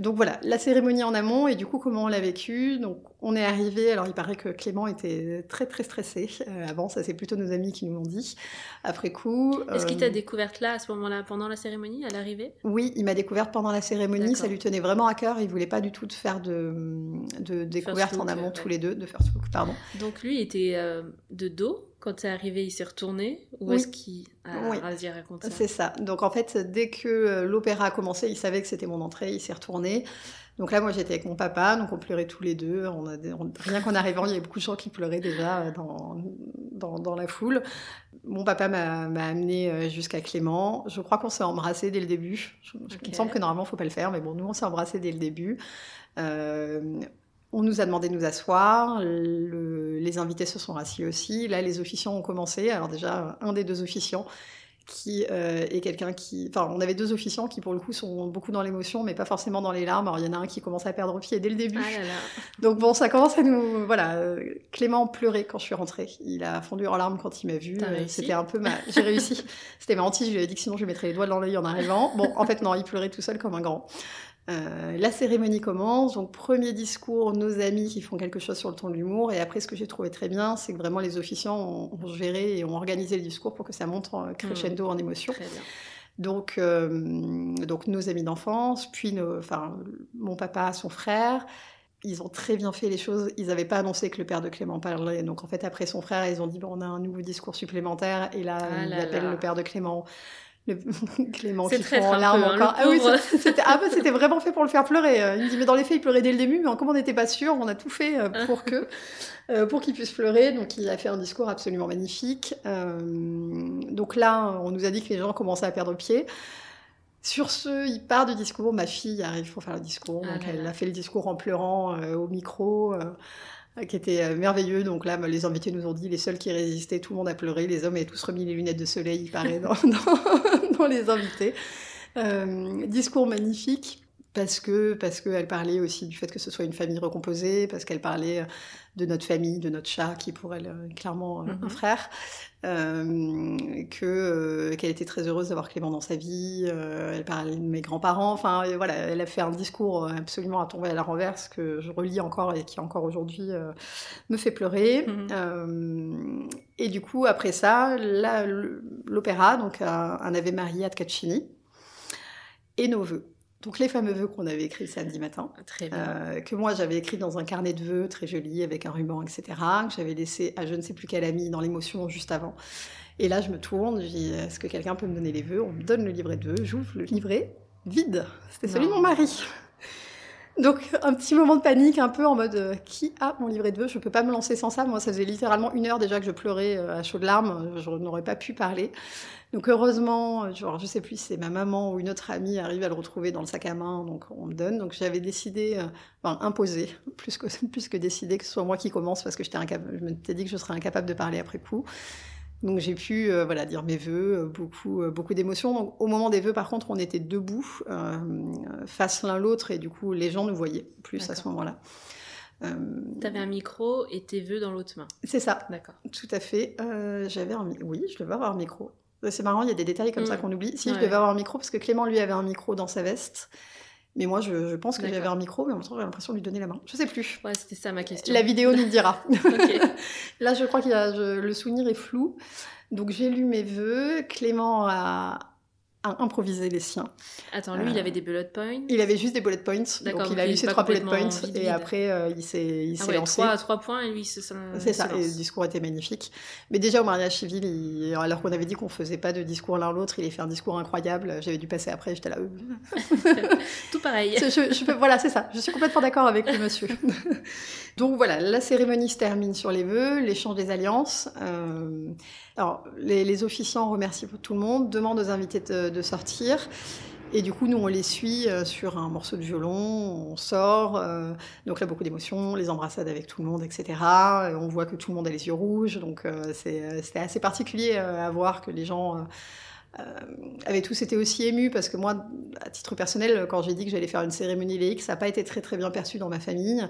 [0.00, 2.78] donc voilà, la cérémonie en amont et du coup comment on l'a vécu.
[2.78, 3.92] Donc on est arrivé.
[3.92, 6.30] Alors il paraît que Clément était très très stressé.
[6.48, 8.36] Euh, avant, ça c'est plutôt nos amis qui nous l'ont dit.
[8.82, 12.08] Après coup, Est-ce qu'il euh, t'a découverte là, à ce moment-là, pendant la cérémonie, à
[12.08, 12.52] l'arrivée?
[12.64, 14.36] Oui, il m'a découverte pendant la cérémonie.
[14.36, 15.40] Ça lui tenait vraiment à cœur.
[15.40, 16.74] Il voulait pas du tout de faire de,
[17.40, 18.52] de découverte en amont ouais.
[18.52, 19.74] tous les deux, de first look, pardon.
[20.00, 21.90] Donc lui était euh, de dos.
[22.04, 23.76] Quand t'es arrivé, il s'est retourné Ou Oui.
[23.76, 24.26] est-ce qu'il...
[24.44, 24.78] Ah, Oui.
[24.78, 25.50] Vas-y, raconte ça?
[25.50, 25.94] C'est ça.
[26.00, 29.32] Donc en fait, dès que euh, l'opéra a commencé, il savait que c'était mon entrée,
[29.32, 30.04] il s'est retourné.
[30.58, 32.86] Donc là, moi, j'étais avec mon papa, donc on pleurait tous les deux.
[32.86, 35.20] On a des- on- Rien qu'en arrivant, il y avait beaucoup de gens qui pleuraient
[35.20, 36.16] déjà euh, dans,
[36.72, 37.62] dans, dans la foule.
[38.22, 40.84] Mon papa m'a m'a amené euh, jusqu'à Clément.
[40.86, 42.54] Je crois qu'on s'est embrassés dès le début.
[42.62, 44.52] Je- Il me semble que normalement, il faut pas le faire, mais bon, nous, on
[44.52, 45.58] s'est embrassés dès le début.
[46.18, 47.00] Euh,
[47.54, 51.48] on nous a demandé de nous asseoir, le- les invités se sont assis aussi.
[51.48, 52.70] Là, les officiants ont commencé.
[52.70, 54.26] Alors déjà, un des deux officiants
[54.86, 56.46] qui euh, est quelqu'un qui...
[56.50, 59.24] Enfin, on avait deux officiants qui, pour le coup, sont beaucoup dans l'émotion, mais pas
[59.24, 60.08] forcément dans les larmes.
[60.08, 61.80] Alors, il y en a un qui commence à perdre pied dès le début.
[61.82, 62.12] Ah là là.
[62.58, 63.86] Donc bon, ça commence à nous...
[63.86, 66.10] Voilà, euh, Clément pleurait quand je suis rentrée.
[66.20, 67.78] Il a fondu en larmes quand il m'a vue.
[67.82, 68.72] Euh, C'était un peu ma...
[68.90, 69.42] J'ai réussi.
[69.80, 71.40] C'était ma hantise, je lui ai dit que sinon je lui mettrais les doigts dans
[71.40, 72.12] l'œil en arrivant.
[72.14, 73.86] Bon, en fait, non, il pleurait tout seul comme un grand.
[74.50, 78.74] Euh, la cérémonie commence, donc premier discours, nos amis qui font quelque chose sur le
[78.76, 81.16] ton de l'humour, et après ce que j'ai trouvé très bien, c'est que vraiment les
[81.16, 84.86] officiants ont, ont géré et ont organisé le discours pour que ça monte en crescendo
[84.86, 85.32] en émotion.
[85.32, 85.62] Très bien.
[86.18, 89.76] Donc, euh, donc nos amis d'enfance, puis nos, enfin,
[90.14, 91.46] mon papa, son frère,
[92.04, 93.30] ils ont très bien fait les choses.
[93.38, 95.22] Ils n'avaient pas annoncé que le père de Clément parlait.
[95.22, 97.56] Donc en fait, après son frère, ils ont dit bon, on a un nouveau discours
[97.56, 98.28] supplémentaire.
[98.34, 99.30] Et là, Ah ils là appellent là.
[99.32, 100.04] le père de Clément.
[100.66, 100.76] Le...
[101.32, 102.74] Clément qui fond en larmes hein, encore.
[102.76, 103.00] ah oui,
[103.38, 105.22] c'était ah, bah, c'était vraiment fait pour le faire pleurer.
[105.22, 106.88] Euh, Il me dit mais dans les faits, il pleurait dès le début, mais comme
[106.88, 108.88] on n'était pas sûr, on a tout fait euh, pour que
[109.50, 110.52] euh, pour qu'il puisse pleurer.
[110.52, 112.54] Donc il a fait un discours absolument magnifique.
[112.64, 112.98] Euh,
[113.90, 116.26] donc là, on nous a dit que les gens commençaient à perdre pied.
[117.24, 118.74] Sur ce, il part du discours.
[118.74, 120.20] Ma fille arrive pour faire le discours.
[120.26, 120.70] Ah donc là elle là.
[120.70, 122.98] a fait le discours en pleurant euh, au micro, euh,
[123.88, 124.84] qui était euh, merveilleux.
[124.84, 127.34] Donc là, les invités nous ont dit les seuls qui résistaient, tout le monde a
[127.34, 127.66] pleuré.
[127.66, 131.54] Les hommes avaient tous remis les lunettes de soleil, il paraît, dans les invités.
[132.16, 134.03] Euh, discours magnifique.
[134.34, 137.84] Parce que parce qu'elle parlait aussi du fait que ce soit une famille recomposée, parce
[137.84, 138.44] qu'elle parlait euh,
[138.96, 141.70] de notre famille, de notre chat, qui pour elle euh, est clairement euh, un Mhm.
[141.70, 142.10] frère,
[142.64, 143.56] euh,
[143.90, 146.64] que euh, qu'elle était très heureuse d'avoir Clément dans sa vie.
[146.66, 148.32] euh, elle parlait de mes grands-parents.
[148.32, 151.92] Enfin voilà, elle a fait un discours absolument à tomber à la renverse que je
[151.92, 153.50] relis encore et qui encore aujourd'hui
[154.30, 155.06] me fait pleurer.
[155.06, 156.48] Mhm.
[156.78, 157.96] Et du coup après ça,
[159.06, 161.44] l'opéra, donc un, un Ave Maria de Caccini
[162.76, 163.33] et nos vœux.
[163.64, 165.98] Donc les fameux vœux qu'on avait écrits samedi matin, Très bien.
[165.98, 169.22] euh, que moi j'avais écrit dans un carnet de vœux très joli avec un ruban,
[169.22, 169.42] etc.,
[169.88, 172.54] que j'avais laissé à je ne sais plus quel ami dans l'émotion juste avant.
[173.18, 175.62] Et là je me tourne, je dis est-ce que quelqu'un peut me donner les vœux?
[175.62, 177.56] On me donne le livret de vœux, j'ouvre le livret
[177.86, 178.26] vide.
[178.50, 179.42] C'était celui de mon mari.
[180.58, 183.72] Donc un petit moment de panique, un peu en mode euh, qui a mon livret
[183.72, 183.88] de vœux?
[183.88, 184.84] Je peux pas me lancer sans ça.
[184.84, 187.72] Moi, ça faisait littéralement une heure déjà que je pleurais euh, à chaudes larmes.
[187.76, 188.92] Je n'aurais pas pu parler.
[189.52, 192.84] Donc heureusement, euh, genre je sais plus c'est ma maman ou une autre amie arrive
[192.84, 194.78] à le retrouver dans le sac à main, donc on me donne.
[194.78, 195.76] Donc j'avais décidé,
[196.22, 199.42] enfin imposé, plus que plus que décidé que ce soit moi qui commence parce que
[199.42, 199.98] j'étais incapable.
[199.98, 201.84] Je m'étais dit que je serais incapable de parler après coup.
[202.64, 205.74] Donc j'ai pu euh, voilà dire mes vœux, euh, beaucoup euh, beaucoup d'émotions.
[205.74, 207.82] Donc au moment des vœux, par contre, on était debout,
[208.86, 211.78] face l'un l'autre, et du coup les gens nous voyaient plus à ce moment-là.
[212.62, 215.06] Tu avais un micro et tes vœux dans l'autre main.
[215.22, 215.58] C'est ça.
[215.68, 215.94] D'accord.
[216.10, 216.76] Tout à fait.
[217.28, 218.90] J'avais un oui, je devais avoir un micro.
[219.28, 220.40] C'est marrant, il y a des détails comme ça mm.
[220.40, 220.76] qu'on oublie.
[220.76, 223.02] Si je devais avoir un micro, parce que Clément lui avait un micro dans sa
[223.02, 223.50] veste.
[224.16, 226.38] Mais moi, je, pense que j'avais un micro, mais en même temps, j'ai l'impression de
[226.38, 226.80] lui donner la main.
[226.86, 227.40] Je sais plus.
[227.44, 228.32] Ouais, c'était ça ma question.
[228.32, 229.24] La vidéo nous le dira.
[230.40, 232.36] Là, je crois que le souvenir est flou.
[232.92, 234.22] Donc, j'ai lu mes vœux.
[234.28, 235.53] Clément a,
[236.04, 237.08] à improviser les siens.
[237.50, 239.78] Attends, lui, il euh, avait des bullet points Il avait juste des bullet points.
[240.04, 241.30] Donc, il a eu ses trois bullet points.
[241.54, 243.40] Et après, euh, il s'est il ah ouais, lancé.
[243.40, 244.54] Trois, trois points et lui, c'est ça.
[244.78, 245.08] C'est ça.
[245.14, 246.30] Et le discours était magnifique.
[246.70, 248.14] Mais déjà, au mariage civil, il...
[248.16, 250.46] alors qu'on avait dit qu'on faisait pas de discours l'un l'autre, il a fait un
[250.46, 251.38] discours incroyable.
[251.40, 252.36] J'avais dû passer après, j'étais là.
[252.38, 253.56] Euh.
[253.90, 254.36] Tout pareil.
[254.36, 255.48] Je, Voilà, c'est ça.
[255.54, 256.88] Je suis complètement d'accord avec le monsieur.
[257.96, 261.30] donc voilà, la cérémonie se termine sur les vœux, l'échange des alliances.
[262.56, 266.68] Alors, les, les, officiants remercient tout le monde, demandent aux invités de, sortir.
[267.32, 269.72] Et du coup, nous, on les suit euh, sur un morceau de violon,
[270.30, 270.96] on sort.
[270.96, 271.32] Euh,
[271.66, 273.98] donc là, beaucoup d'émotions, les embrassades avec tout le monde, etc.
[274.54, 275.98] on voit que tout le monde a les yeux rouges.
[275.98, 279.26] Donc euh, c'était assez particulier à voir que les gens
[280.66, 281.70] avaient tous été aussi émus.
[281.70, 282.24] Parce que moi,
[282.64, 285.28] à titre personnel, quand j'ai dit que j'allais faire une cérémonie laïque, ça n'a pas
[285.28, 286.88] été très très bien perçu dans ma famille.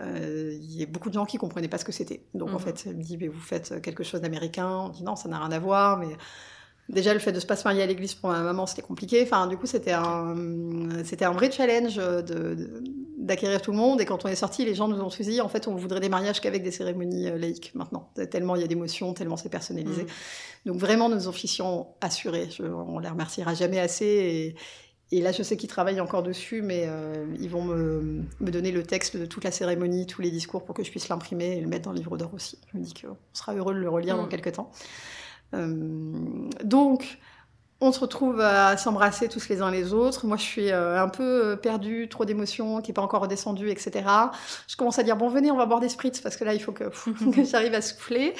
[0.00, 2.22] Euh, il y a beaucoup de gens qui comprenaient pas ce que c'était.
[2.34, 2.60] Donc en mhm.
[2.60, 4.68] fait, elle me dit, mais vous faites quelque chose d'américain.
[4.68, 5.98] On dit non, ça n'a rien à voir.
[5.98, 6.16] Mais
[6.90, 9.22] déjà, le fait de se passer marier à l'église pour ma maman, c'était compliqué.
[9.22, 10.34] Enfin, du coup, c'était un,
[11.04, 12.82] c'était un vrai challenge de,
[13.16, 14.00] d'acquérir tout le monde.
[14.00, 16.08] Et quand on est sorti, les gens nous ont dit, en fait, on voudrait des
[16.08, 18.10] mariages qu'avec des cérémonies euh, laïques maintenant.
[18.30, 20.02] Tellement il y a d'émotions, tellement c'est personnalisé.
[20.02, 20.08] Mhm.
[20.66, 22.48] Donc vraiment, nos officiants assurés.
[22.60, 24.04] on les remerciera jamais assez.
[24.04, 24.56] Et,
[25.12, 28.84] et là, je sais qu'ils travaillent encore dessus, mais euh, ils vont me, donner le
[28.84, 31.66] texte de toute la cérémonie, tous les discours pour que je puisse l'imprimer et le
[31.66, 32.58] mettre dans le livre d'or aussi.
[32.72, 34.28] Je me dis qu'on sera heureux de le relire dans mm.
[34.28, 34.70] quelques temps.
[35.54, 37.18] Euh, donc,
[37.80, 40.26] on se retrouve à s'embrasser tous les uns les autres.
[40.26, 44.04] Moi, je suis euh, un peu perdue, trop d'émotions, qui n'est pas encore redescendue, etc.
[44.68, 46.60] Je commence à dire, bon, venez, on va boire des spritz, parce que là, il
[46.60, 46.84] faut que,
[47.44, 48.34] j'arrive à souffler.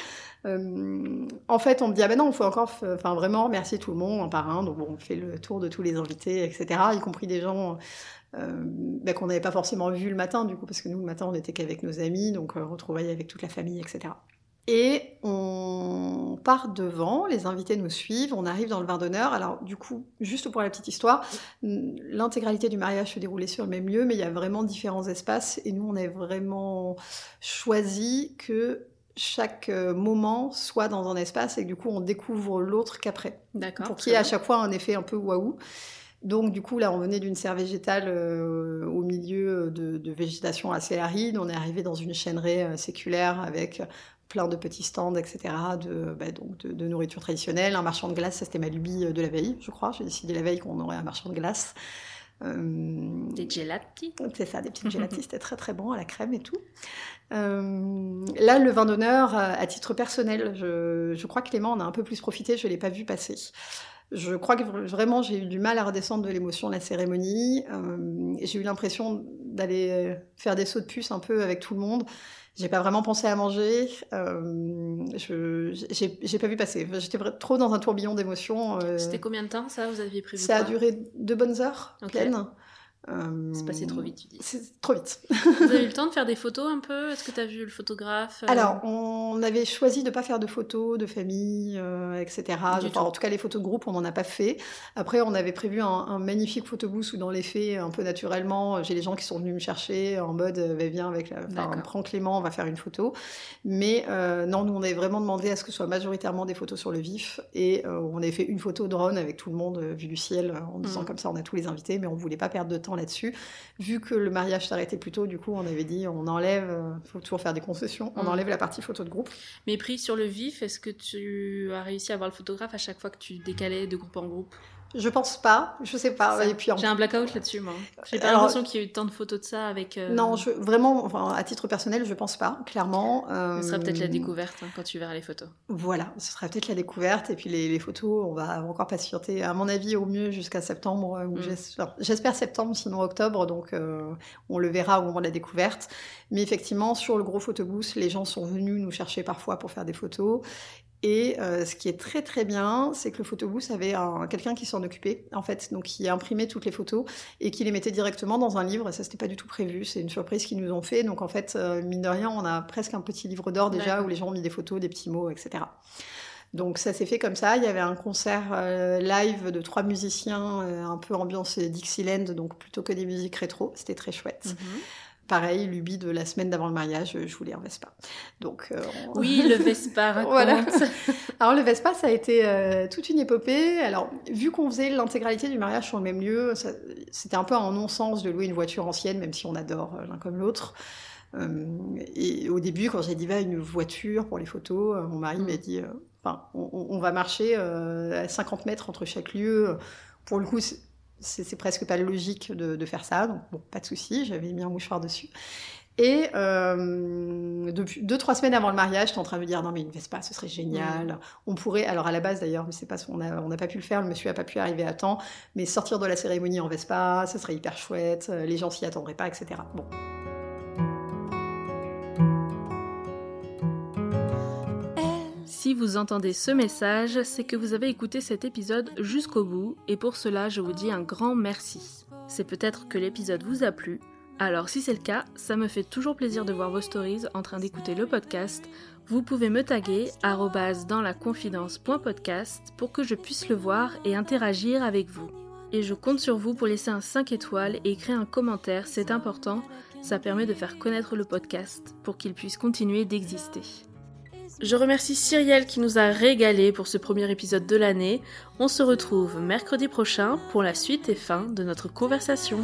[0.46, 3.78] Euh, en fait, on me dit, ah ben non, il faut encore enfin, vraiment remercier
[3.78, 4.62] tout le monde un par un.
[4.62, 7.78] Donc, bon, on fait le tour de tous les invités, etc., y compris des gens
[8.36, 11.04] euh, ben, qu'on n'avait pas forcément vus le matin, du coup, parce que nous, le
[11.04, 14.14] matin, on n'était qu'avec nos amis, donc euh, retrouvailles avec toute la famille, etc.
[14.68, 15.39] Et on
[16.42, 19.32] part devant, les invités nous suivent, on arrive dans le vin d'honneur.
[19.32, 21.24] Alors du coup, juste pour la petite histoire,
[21.62, 25.06] l'intégralité du mariage se déroulait sur le même lieu, mais il y a vraiment différents
[25.06, 25.60] espaces.
[25.64, 26.96] Et nous, on a vraiment
[27.40, 28.86] choisi que
[29.16, 33.40] chaque euh, moment soit dans un espace et que du coup on découvre l'autre qu'après.
[33.54, 33.86] D'accord.
[33.86, 35.56] Pour qu'il y ait à chaque fois un effet un peu waouh.
[36.22, 40.96] Donc du coup là on venait d'une serre végétale euh, au milieu de, végétation assez
[40.96, 41.38] aride.
[41.38, 43.82] On est arrivé dans une chaînerie euh, séculaire avec
[44.30, 45.40] plein de petits stands, etc.
[45.82, 47.76] De, bah, donc de, nourriture traditionnelle.
[47.76, 49.90] Un marchand de glace, ça c'était ma lubie de la veille, je crois.
[49.92, 51.74] J'ai décidé la veille qu'on aurait un marchand de glace.
[52.40, 56.40] des gelati C'est ça, des petites gelatis, c'était très très bon à la crème et
[56.40, 56.56] tout.
[57.32, 61.80] Euh, là, le vin d'honneur, euh, à titre personnel, je, je, crois que Clément en
[61.80, 63.34] a un peu plus profité, je ne l'ai pas vu passer.
[64.12, 67.64] Je crois que vraiment j'ai eu du mal à redescendre de l'émotion de la cérémonie.
[67.70, 71.80] Euh, j'ai eu l'impression d'aller faire des sauts de puce un peu avec tout le
[71.80, 72.04] monde.
[72.60, 73.88] J'ai pas vraiment pensé à manger.
[74.12, 76.86] Euh, je j'ai pas vu passer.
[76.92, 78.78] J'étais trop dans un tourbillon d'émotions.
[78.98, 82.46] C'était combien de temps ça Vous aviez prévu Ça a duré deux bonnes heures pleines.
[83.10, 84.38] Euh, c'est passé trop vite, tu dis.
[84.40, 85.20] C'est trop vite.
[85.30, 87.10] Vous avez eu le temps de faire des photos un peu?
[87.10, 90.22] Est-ce que tu as vu le photographe euh Alors, on avait choisi de ne pas
[90.22, 92.58] faire de photos de famille, euh, etc.
[92.96, 94.58] en tout cas, les photos de groupe, on n'en a pas fait.
[94.96, 98.94] Après, on avait prévu un, magnifique photobooth où, dans les faits, un peu naturellement, j'ai
[98.94, 101.40] les gens qui sont venus me chercher en mode viens avec la.
[101.46, 103.12] Enfin, prends Clément, on va faire une photo.
[103.64, 104.04] Mais
[104.46, 106.90] non, nous, on avait vraiment demandé à ce que ce soit majoritairement des photos sur
[106.90, 107.40] le vif.
[107.54, 110.78] Et on avait fait une photo drone avec tout le monde vu du ciel en
[110.78, 111.04] disant mmh.
[111.06, 113.34] comme ça, on a tous les invités, mais on voulait pas perdre de temps là-dessus.
[113.78, 116.70] Vu que le mariage s'arrêtait plus tôt, du coup, on avait dit on enlève, il
[116.70, 118.28] euh, faut toujours faire des concessions, on mm.
[118.28, 119.28] enlève la partie photo de groupe.
[119.66, 122.78] Mais pris sur le vif, est-ce que tu as réussi à voir le photographe à
[122.78, 124.54] chaque fois que tu décalais de groupe en groupe?
[124.94, 126.44] Je pense pas, je sais pas.
[126.46, 127.72] Et puis J'ai un blackout là-dessus, moi.
[128.04, 129.96] J'ai pas l'impression qu'il y ait eu tant de photos de ça avec.
[129.96, 130.50] Euh, non, je...
[130.50, 133.26] vraiment, enfin, à titre personnel, je pense pas, clairement.
[133.28, 135.48] Ce sera peut-être la découverte hein, quand tu verras les photos.
[135.68, 137.30] Voilà, ce sera peut-être la découverte.
[137.30, 140.60] Et puis les, les, photos, on va encore patienter, à mon avis, au mieux jusqu'à
[140.60, 141.22] septembre.
[141.28, 141.86] Ou mm.
[142.00, 143.46] J'espère septembre, sinon octobre.
[143.46, 143.74] Donc
[144.48, 145.88] on le verra au moment de la découverte.
[146.30, 149.84] Mais effectivement, sur le gros photobooth, les gens sont venus nous chercher parfois pour faire
[149.84, 150.40] des photos.
[151.02, 153.94] Et euh, ce qui est très très bien, c'est que le photobooth avait
[154.28, 157.04] quelqu'un qui s'en occupait, en fait, donc qui imprimait toutes les photos
[157.40, 158.88] et qui les mettait directement dans un livre.
[158.88, 159.84] Et ça, c'était pas du tout prévu.
[159.84, 161.02] C'est une surprise qu'ils nous ont fait.
[161.02, 164.02] Donc en fait, euh, mine de rien, on a presque un petit livre d'or déjà
[164.02, 165.64] où les gens ont mis des photos, des petits mots, etc.
[166.52, 167.56] Donc ça s'est fait comme ça.
[167.56, 172.58] Il y avait un concert euh, live de trois musiciens, un peu ambiance Dixieland, donc
[172.58, 173.72] plutôt que des musiques rétro.
[173.74, 174.54] C'était très chouette.
[174.60, 174.80] Mhm.
[175.30, 177.86] Pareil, lubie de la semaine d'avant le mariage, je voulais un Vespa.
[178.40, 178.82] Donc, euh,
[179.14, 180.32] Oui, le Vespa, raconte.
[180.32, 180.66] voilà.
[181.38, 183.78] Alors le Vespa, ça a été euh, toute une épopée.
[183.78, 186.54] Alors, vu qu'on faisait l'intégralité du mariage sur le même lieu,
[187.12, 190.06] c'était un peu un non-sens de louer une voiture ancienne, même si on adore euh,
[190.08, 190.74] l'un comme l'autre.
[192.16, 195.46] et au début, quand j'ai dit va une voiture pour les photos, mon mari mm.
[195.46, 195.80] m'a dit,
[196.24, 199.78] enfin, on, on, va marcher à 50 mètres entre chaque lieu.
[200.24, 200.58] Pour le coup,
[201.20, 204.68] c'est presque pas logique de, faire ça, donc bon, pas de souci, j'avais mis un
[204.68, 205.28] mouchoir dessus.
[205.98, 209.62] Et euh, depuis deux trois semaines avant le mariage, j'étais en train de me dire
[209.62, 211.18] non mais une Vespa, ce serait génial.
[211.46, 213.66] On pourrait, alors à la base d'ailleurs, mais c'est pas, on n'a on a pas
[213.66, 215.18] pu le faire, le monsieur a pas pu arriver à temps,
[215.56, 218.28] mais sortir de la cérémonie en Vespa, ce serait hyper chouette.
[218.28, 219.60] Les gens s'y attendraient pas, etc.
[219.74, 219.84] Bon.
[225.80, 230.14] Vous entendez ce message, c'est que vous avez écouté cet épisode jusqu'au bout et pour
[230.14, 232.04] cela je vous dis un grand merci.
[232.28, 233.98] C'est peut-être que l'épisode vous a plu,
[234.38, 237.40] alors si c'est le cas, ça me fait toujours plaisir de voir vos stories en
[237.40, 238.68] train d'écouter le podcast.
[239.06, 244.82] Vous pouvez me taguer dans la confidence.podcast pour que je puisse le voir et interagir
[244.82, 245.30] avec vous.
[245.72, 249.10] Et je compte sur vous pour laisser un 5 étoiles et écrire un commentaire, c'est
[249.10, 249.62] important,
[250.02, 253.89] ça permet de faire connaître le podcast pour qu'il puisse continuer d'exister.
[254.62, 258.20] Je remercie Cyrielle qui nous a régalé pour ce premier épisode de l'année.
[258.58, 262.58] On se retrouve mercredi prochain pour la suite et fin de notre conversation.